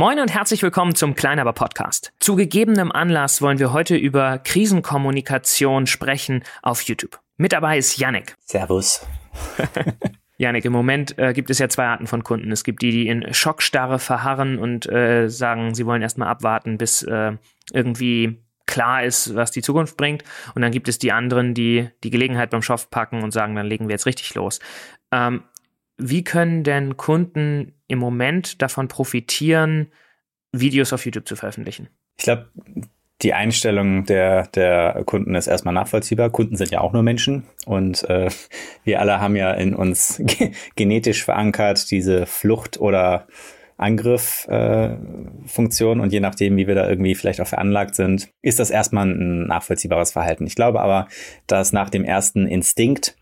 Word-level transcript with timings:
Moin 0.00 0.18
und 0.18 0.32
herzlich 0.32 0.62
willkommen 0.62 0.94
zum 0.94 1.14
Kleinaber 1.14 1.52
Podcast. 1.52 2.14
Zu 2.20 2.34
gegebenem 2.34 2.90
Anlass 2.90 3.42
wollen 3.42 3.58
wir 3.58 3.74
heute 3.74 3.96
über 3.96 4.38
Krisenkommunikation 4.38 5.86
sprechen 5.86 6.42
auf 6.62 6.80
YouTube. 6.80 7.20
Mit 7.36 7.52
dabei 7.52 7.76
ist 7.76 7.98
Yannick. 7.98 8.34
Servus. 8.46 9.06
Janik, 10.38 10.64
im 10.64 10.72
Moment 10.72 11.18
äh, 11.18 11.34
gibt 11.34 11.50
es 11.50 11.58
ja 11.58 11.68
zwei 11.68 11.84
Arten 11.84 12.06
von 12.06 12.24
Kunden. 12.24 12.50
Es 12.50 12.64
gibt 12.64 12.80
die, 12.80 12.92
die 12.92 13.08
in 13.08 13.34
Schockstarre 13.34 13.98
verharren 13.98 14.58
und 14.58 14.90
äh, 14.90 15.28
sagen, 15.28 15.74
sie 15.74 15.84
wollen 15.84 16.00
erstmal 16.00 16.28
abwarten, 16.28 16.78
bis 16.78 17.02
äh, 17.02 17.32
irgendwie 17.70 18.42
klar 18.64 19.04
ist, 19.04 19.34
was 19.34 19.50
die 19.50 19.60
Zukunft 19.60 19.98
bringt. 19.98 20.24
Und 20.54 20.62
dann 20.62 20.72
gibt 20.72 20.88
es 20.88 20.98
die 20.98 21.12
anderen, 21.12 21.52
die 21.52 21.90
die 22.04 22.10
Gelegenheit 22.10 22.48
beim 22.48 22.62
Schopf 22.62 22.88
packen 22.88 23.22
und 23.22 23.32
sagen, 23.32 23.54
dann 23.54 23.66
legen 23.66 23.88
wir 23.88 23.96
jetzt 23.96 24.06
richtig 24.06 24.34
los. 24.34 24.60
Ähm, 25.12 25.42
wie 26.00 26.24
können 26.24 26.64
denn 26.64 26.96
Kunden 26.96 27.74
im 27.88 27.98
Moment 27.98 28.62
davon 28.62 28.88
profitieren, 28.88 29.88
Videos 30.52 30.92
auf 30.92 31.04
YouTube 31.04 31.28
zu 31.28 31.36
veröffentlichen? 31.36 31.88
Ich 32.16 32.24
glaube, 32.24 32.48
die 33.22 33.34
Einstellung 33.34 34.06
der, 34.06 34.46
der 34.48 35.02
Kunden 35.04 35.34
ist 35.34 35.46
erstmal 35.46 35.74
nachvollziehbar. 35.74 36.30
Kunden 36.30 36.56
sind 36.56 36.70
ja 36.70 36.80
auch 36.80 36.92
nur 36.92 37.02
Menschen 37.02 37.44
und 37.66 38.08
äh, 38.08 38.30
wir 38.84 39.00
alle 39.00 39.20
haben 39.20 39.36
ja 39.36 39.52
in 39.52 39.74
uns 39.74 40.22
genetisch 40.76 41.24
verankert 41.24 41.90
diese 41.90 42.24
Flucht- 42.26 42.80
oder 42.80 43.26
Angriff-Funktion 43.76 45.98
äh, 45.98 46.02
und 46.02 46.12
je 46.12 46.20
nachdem, 46.20 46.56
wie 46.56 46.66
wir 46.66 46.74
da 46.74 46.88
irgendwie 46.88 47.14
vielleicht 47.14 47.40
auch 47.40 47.46
veranlagt 47.46 47.94
sind, 47.94 48.28
ist 48.42 48.58
das 48.58 48.70
erstmal 48.70 49.06
ein 49.06 49.46
nachvollziehbares 49.46 50.12
Verhalten. 50.12 50.46
Ich 50.46 50.54
glaube 50.54 50.82
aber, 50.82 51.08
dass 51.46 51.72
nach 51.72 51.88
dem 51.88 52.04
ersten 52.04 52.46
Instinkt, 52.46 53.16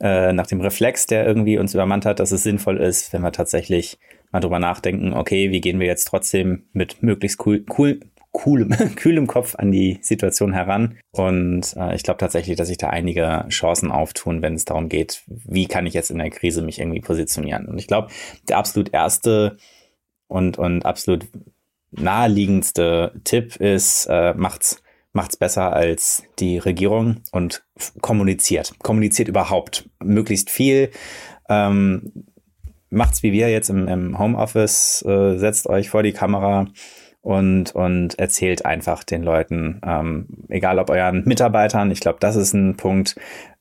äh, 0.00 0.32
nach 0.32 0.46
dem 0.46 0.60
Reflex, 0.60 1.06
der 1.06 1.26
irgendwie 1.26 1.58
uns 1.58 1.74
übermannt 1.74 2.06
hat, 2.06 2.20
dass 2.20 2.32
es 2.32 2.42
sinnvoll 2.42 2.78
ist, 2.78 3.12
wenn 3.12 3.22
wir 3.22 3.32
tatsächlich 3.32 3.98
mal 4.32 4.40
drüber 4.40 4.58
nachdenken, 4.58 5.12
okay, 5.12 5.50
wie 5.50 5.60
gehen 5.60 5.80
wir 5.80 5.86
jetzt 5.86 6.06
trotzdem 6.06 6.64
mit 6.72 7.02
möglichst 7.02 7.44
cool, 7.46 7.64
cool 7.78 8.00
coolem, 8.36 8.70
kühlem 8.96 9.26
Kopf 9.26 9.54
an 9.56 9.72
die 9.72 9.98
Situation 10.02 10.52
heran. 10.52 10.98
Und 11.10 11.74
äh, 11.76 11.94
ich 11.94 12.02
glaube 12.02 12.18
tatsächlich, 12.18 12.56
dass 12.56 12.68
sich 12.68 12.76
da 12.76 12.90
einige 12.90 13.46
Chancen 13.48 13.90
auftun, 13.90 14.42
wenn 14.42 14.54
es 14.54 14.66
darum 14.66 14.88
geht, 14.88 15.22
wie 15.26 15.66
kann 15.66 15.86
ich 15.86 15.94
jetzt 15.94 16.10
in 16.10 16.18
der 16.18 16.30
Krise 16.30 16.62
mich 16.62 16.78
irgendwie 16.78 17.00
positionieren. 17.00 17.66
Und 17.66 17.78
ich 17.78 17.86
glaube, 17.86 18.08
der 18.48 18.58
absolut 18.58 18.92
erste 18.92 19.56
und, 20.28 20.58
und 20.58 20.84
absolut 20.84 21.26
naheliegendste 21.92 23.12
Tipp 23.24 23.56
ist, 23.56 24.06
äh, 24.10 24.34
macht's 24.34 24.82
macht's 25.16 25.36
besser 25.36 25.72
als 25.72 26.22
die 26.38 26.58
Regierung 26.58 27.22
und 27.32 27.64
kommuniziert. 28.00 28.74
Kommuniziert 28.82 29.28
überhaupt 29.28 29.88
möglichst 30.02 30.50
viel. 30.50 30.90
Ähm, 31.48 32.12
macht's 32.90 33.24
wie 33.24 33.32
wir 33.32 33.50
jetzt 33.50 33.70
im, 33.70 33.88
im 33.88 34.18
Homeoffice, 34.18 35.04
äh, 35.06 35.36
setzt 35.38 35.68
euch 35.68 35.90
vor 35.90 36.04
die 36.04 36.12
Kamera, 36.12 36.66
und, 37.26 37.74
und 37.74 38.16
erzählt 38.20 38.64
einfach 38.64 39.02
den 39.02 39.24
Leuten, 39.24 39.80
ähm, 39.84 40.28
egal 40.48 40.78
ob 40.78 40.90
euren 40.90 41.24
Mitarbeitern, 41.24 41.90
ich 41.90 41.98
glaube, 41.98 42.18
das 42.20 42.36
ist 42.36 42.54
ein 42.54 42.76
Punkt, 42.76 43.16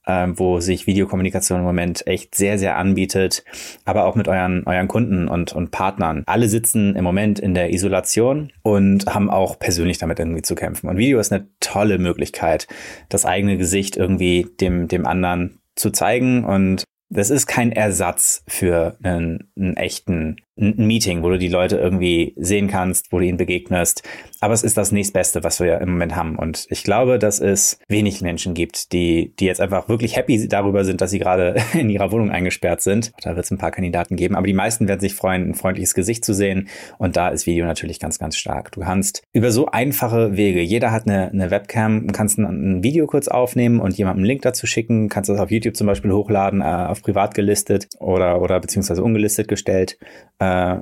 ähm, 0.08 0.38
wo 0.38 0.60
sich 0.60 0.88
Videokommunikation 0.88 1.60
im 1.60 1.66
Moment 1.66 2.06
echt 2.08 2.36
sehr, 2.36 2.58
sehr 2.58 2.78
anbietet, 2.78 3.44
aber 3.86 4.06
auch 4.06 4.16
mit 4.16 4.28
euren, 4.28 4.64
euren 4.66 4.88
Kunden 4.88 5.28
und, 5.28 5.54
und 5.54 5.72
Partnern. 5.72 6.24
Alle 6.26 6.48
sitzen 6.48 6.96
im 6.96 7.04
Moment 7.04 7.40
in 7.40 7.54
der 7.54 7.74
Isolation 7.74 8.52
und 8.64 9.06
haben 9.08 9.30
auch 9.30 9.60
persönlich 9.60 9.98
damit 9.98 10.20
irgendwie 10.20 10.42
zu 10.42 10.56
kämpfen. 10.56 10.90
Und 10.90 10.98
Video 10.98 11.20
ist 11.20 11.32
eine 11.32 11.48
tolle 11.60 11.98
Möglichkeit, 11.98 12.68
das 13.10 13.26
eigene 13.26 13.58
Gesicht 13.58 13.98
irgendwie 13.98 14.48
dem, 14.60 14.88
dem 14.88 15.06
anderen 15.06 15.60
zu 15.76 15.92
zeigen 15.92 16.46
und 16.46 16.86
das 17.10 17.30
ist 17.30 17.46
kein 17.46 17.72
Ersatz 17.72 18.44
für 18.48 18.98
einen, 19.04 19.52
einen 19.56 19.78
echten 19.78 20.38
ein 20.58 20.88
Meeting, 20.88 21.22
wo 21.22 21.30
du 21.30 21.38
die 21.38 21.50
Leute 21.50 21.78
irgendwie 21.78 22.34
sehen 22.38 22.68
kannst, 22.68 23.12
wo 23.12 23.20
du 23.20 23.26
ihnen 23.26 23.38
begegnest. 23.38 24.04
Aber 24.40 24.54
es 24.54 24.64
ist 24.64 24.78
das 24.78 24.92
nächstbeste, 24.92 25.44
was 25.44 25.60
wir 25.60 25.82
im 25.82 25.92
Moment 25.92 26.16
haben. 26.16 26.38
Und 26.38 26.68
ich 26.70 26.84
glaube, 26.84 27.20
dass 27.20 27.40
es 27.40 27.80
wenig 27.90 28.22
Menschen 28.22 28.54
gibt, 28.54 28.94
die, 28.94 29.34
die 29.40 29.46
jetzt 29.46 29.60
einfach 29.60 29.90
wirklich 29.90 30.16
happy 30.16 30.48
darüber 30.48 30.86
sind, 30.86 31.02
dass 31.02 31.12
sie 31.12 31.20
gerade 31.20 31.56
in 31.74 31.90
ihrer 31.90 32.12
Wohnung 32.12 32.32
eingesperrt 32.32 32.82
sind. 32.82 33.12
Da 33.22 33.36
wird 33.36 33.46
es 33.46 33.52
ein 33.52 33.58
paar 33.58 33.72
Kandidaten 33.72 34.16
geben. 34.16 34.36
Aber 34.36 34.48
die 34.48 34.54
meisten 34.54 34.88
werden 34.88 35.02
sich 35.02 35.14
freuen, 35.14 35.50
ein 35.50 35.56
freundliches 35.56 35.94
Gesicht 35.94 36.24
zu 36.24 36.34
sehen. 36.34 36.70
Und 36.98 37.18
da 37.18 37.30
ist 37.30 37.46
Video 37.46 37.66
natürlich 37.66 38.00
ganz, 38.00 38.18
ganz 38.18 38.38
stark. 38.38 38.72
Du 38.72 38.82
kannst 38.82 39.24
über 39.34 39.52
so 39.52 39.66
einfache 39.66 40.38
Wege, 40.38 40.62
jeder 40.62 40.92
hat 40.92 41.08
eine, 41.08 41.30
eine 41.30 41.52
Webcam, 41.52 42.08
kannst 42.14 42.38
ein, 42.38 42.46
ein 42.46 42.84
Video 42.84 43.08
kurz 43.08 43.28
aufnehmen 43.28 43.80
und 43.80 43.98
jemandem 43.98 44.20
einen 44.20 44.28
Link 44.28 44.42
dazu 44.44 44.68
schicken, 44.68 45.10
kannst 45.10 45.30
das 45.30 45.40
auf 45.40 45.52
YouTube 45.52 45.76
zum 45.76 45.88
Beispiel 45.88 46.12
hochladen, 46.12 46.62
äh, 46.62 46.66
auf 46.66 47.02
privat 47.02 47.34
gelistet 47.34 47.88
oder, 48.00 48.42
oder 48.42 48.60
beziehungsweise 48.60 49.04
ungelistet 49.04 49.48
gestellt 49.48 49.98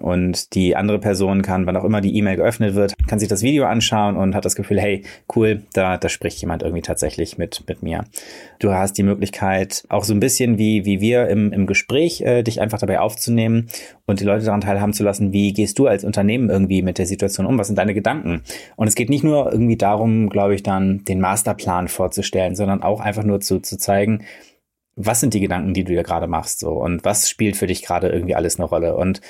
und 0.02 0.54
die 0.56 0.76
andere 0.76 1.00
Person 1.00 1.42
kann, 1.42 1.66
wann 1.66 1.78
auch 1.78 1.84
immer 1.84 2.02
die 2.02 2.16
E-Mail 2.18 2.38
geöffnet 2.38 2.76
wird, 2.76 2.94
kann 3.08 3.20
sich 3.20 3.30
das 3.30 3.44
Video 3.44 3.66
anschauen 3.66 4.16
und 4.16 4.36
hat 4.36 4.46
das 4.46 4.56
Gefühl, 4.56 4.80
hey, 4.80 5.04
cool, 5.36 5.64
da, 5.74 5.98
da 5.98 6.10
spricht 6.10 6.40
jemand 6.42 6.64
irgendwie 6.64 6.82
tatsächlich 6.82 7.38
mit, 7.38 7.64
mit 7.68 7.84
mir. 7.84 8.04
Du 8.60 8.72
hast 8.72 8.98
die 8.98 9.04
Möglichkeit, 9.04 9.84
auch 9.90 10.04
so 10.04 10.14
ein 10.14 10.20
bisschen 10.20 10.58
wie, 10.58 10.86
wie 10.86 11.02
wir 11.02 11.28
im, 11.28 11.52
im 11.52 11.68
Gespräch, 11.68 12.22
äh, 12.22 12.44
dich 12.44 12.62
einfach 12.62 12.80
dabei 12.80 13.00
aufzunehmen 13.00 13.70
und 14.06 14.20
die 14.20 14.26
Leute 14.26 14.46
daran 14.46 14.62
teilhaben 14.62 14.94
zu 14.94 15.04
lassen, 15.04 15.34
wie 15.34 15.54
gehst 15.54 15.80
du 15.80 15.88
als 15.88 16.04
Unternehmen 16.04 16.50
irgendwie 16.50 16.82
mit 16.82 16.98
der 16.98 17.06
Situation 17.06 17.46
um? 17.46 17.58
Was 17.58 17.68
sind 17.68 17.78
deine 17.78 17.94
Gedanken? 17.94 18.42
Und 18.76 18.88
es 18.88 18.96
geht 18.96 19.10
nicht 19.10 19.24
nur 19.24 19.52
irgendwie 19.52 19.78
darum, 19.78 20.30
glaube 20.30 20.56
ich, 20.56 20.64
dann 20.64 21.04
den 21.06 21.20
Masterplan 21.20 21.88
vorzustellen, 21.88 22.56
sondern 22.56 22.84
auch 22.84 23.00
einfach 23.00 23.24
nur 23.24 23.40
zu, 23.40 23.60
zu 23.60 23.78
zeigen, 23.78 24.24
was 24.96 25.20
sind 25.20 25.34
die 25.34 25.40
Gedanken, 25.40 25.74
die 25.74 25.84
du 25.84 25.94
dir 25.94 26.04
gerade 26.04 26.28
machst, 26.28 26.60
so 26.60 26.72
und 26.72 27.04
was 27.04 27.30
spielt 27.30 27.58
für 27.58 27.68
dich 27.68 27.84
gerade 27.84 28.10
irgendwie 28.10 28.36
alles 28.36 28.60
eine 28.60 28.68
Rolle? 28.68 28.96
Und 28.96 29.22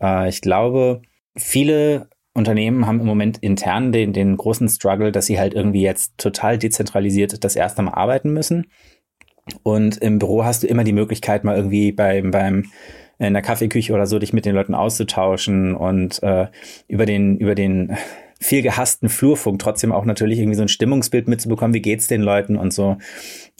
äh, 0.00 0.28
ich 0.28 0.40
glaube, 0.40 1.02
viele 1.36 2.08
Unternehmen 2.34 2.86
haben 2.86 3.00
im 3.00 3.06
Moment 3.06 3.38
intern 3.38 3.92
den, 3.92 4.12
den 4.12 4.36
großen 4.36 4.68
Struggle, 4.68 5.12
dass 5.12 5.26
sie 5.26 5.38
halt 5.38 5.54
irgendwie 5.54 5.82
jetzt 5.82 6.16
total 6.18 6.58
dezentralisiert 6.58 7.44
das 7.44 7.56
erste 7.56 7.82
Mal 7.82 7.94
arbeiten 7.94 8.32
müssen. 8.32 8.66
Und 9.62 9.98
im 9.98 10.18
Büro 10.18 10.44
hast 10.44 10.62
du 10.62 10.66
immer 10.66 10.84
die 10.84 10.92
Möglichkeit, 10.92 11.44
mal 11.44 11.56
irgendwie 11.56 11.92
beim, 11.92 12.30
beim 12.30 12.70
in 13.18 13.34
der 13.34 13.42
Kaffeeküche 13.42 13.92
oder 13.92 14.06
so 14.06 14.18
dich 14.18 14.32
mit 14.32 14.46
den 14.46 14.54
Leuten 14.54 14.74
auszutauschen 14.74 15.74
und 15.74 16.22
äh, 16.22 16.46
über 16.88 17.06
den, 17.06 17.36
über 17.36 17.54
den 17.54 17.96
viel 18.40 18.62
gehassten 18.62 19.08
Flurfunk 19.08 19.60
trotzdem 19.60 19.92
auch 19.92 20.04
natürlich 20.04 20.38
irgendwie 20.38 20.56
so 20.56 20.62
ein 20.62 20.68
Stimmungsbild 20.68 21.28
mitzubekommen, 21.28 21.74
wie 21.74 21.82
geht's 21.82 22.08
den 22.08 22.22
Leuten 22.22 22.56
und 22.56 22.72
so. 22.72 22.96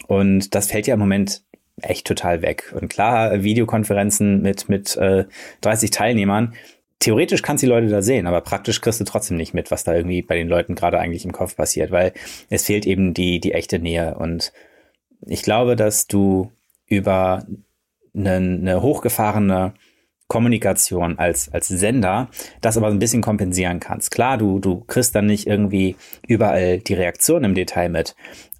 Und 0.07 0.53
das 0.55 0.67
fällt 0.67 0.87
ja 0.87 0.95
im 0.95 0.99
Moment 0.99 1.43
echt 1.81 2.07
total 2.07 2.41
weg. 2.41 2.73
Und 2.79 2.89
klar, 2.89 3.43
Videokonferenzen 3.43 4.41
mit, 4.41 4.69
mit 4.69 4.95
äh, 4.97 5.25
30 5.61 5.91
Teilnehmern, 5.91 6.53
theoretisch 6.99 7.41
kannst 7.41 7.63
du 7.63 7.67
die 7.67 7.71
Leute 7.71 7.87
da 7.87 8.01
sehen, 8.01 8.27
aber 8.27 8.41
praktisch 8.41 8.79
kriegst 8.79 8.99
du 8.99 9.05
trotzdem 9.05 9.37
nicht 9.37 9.53
mit, 9.53 9.71
was 9.71 9.83
da 9.83 9.93
irgendwie 9.93 10.21
bei 10.21 10.35
den 10.35 10.47
Leuten 10.47 10.75
gerade 10.75 10.99
eigentlich 10.99 11.25
im 11.25 11.33
Kopf 11.33 11.55
passiert, 11.55 11.91
weil 11.91 12.13
es 12.49 12.65
fehlt 12.65 12.85
eben 12.85 13.13
die, 13.13 13.39
die 13.39 13.53
echte 13.53 13.79
Nähe. 13.79 14.15
Und 14.15 14.53
ich 15.25 15.41
glaube, 15.41 15.75
dass 15.75 16.07
du 16.07 16.51
über 16.85 17.45
eine, 18.15 18.35
eine 18.35 18.81
hochgefahrene 18.81 19.73
Kommunikation 20.27 21.19
als, 21.19 21.51
als 21.53 21.67
Sender 21.67 22.29
das 22.61 22.77
aber 22.77 22.87
ein 22.87 22.99
bisschen 22.99 23.21
kompensieren 23.21 23.79
kannst. 23.79 24.11
Klar, 24.11 24.37
du, 24.37 24.59
du 24.59 24.83
kriegst 24.85 25.13
dann 25.15 25.25
nicht 25.25 25.47
irgendwie 25.47 25.95
überall 26.27 26.79
die 26.79 26.93
Reaktion 26.93 27.43
im 27.43 27.55
Detail 27.55 27.89
mit, 27.89 28.15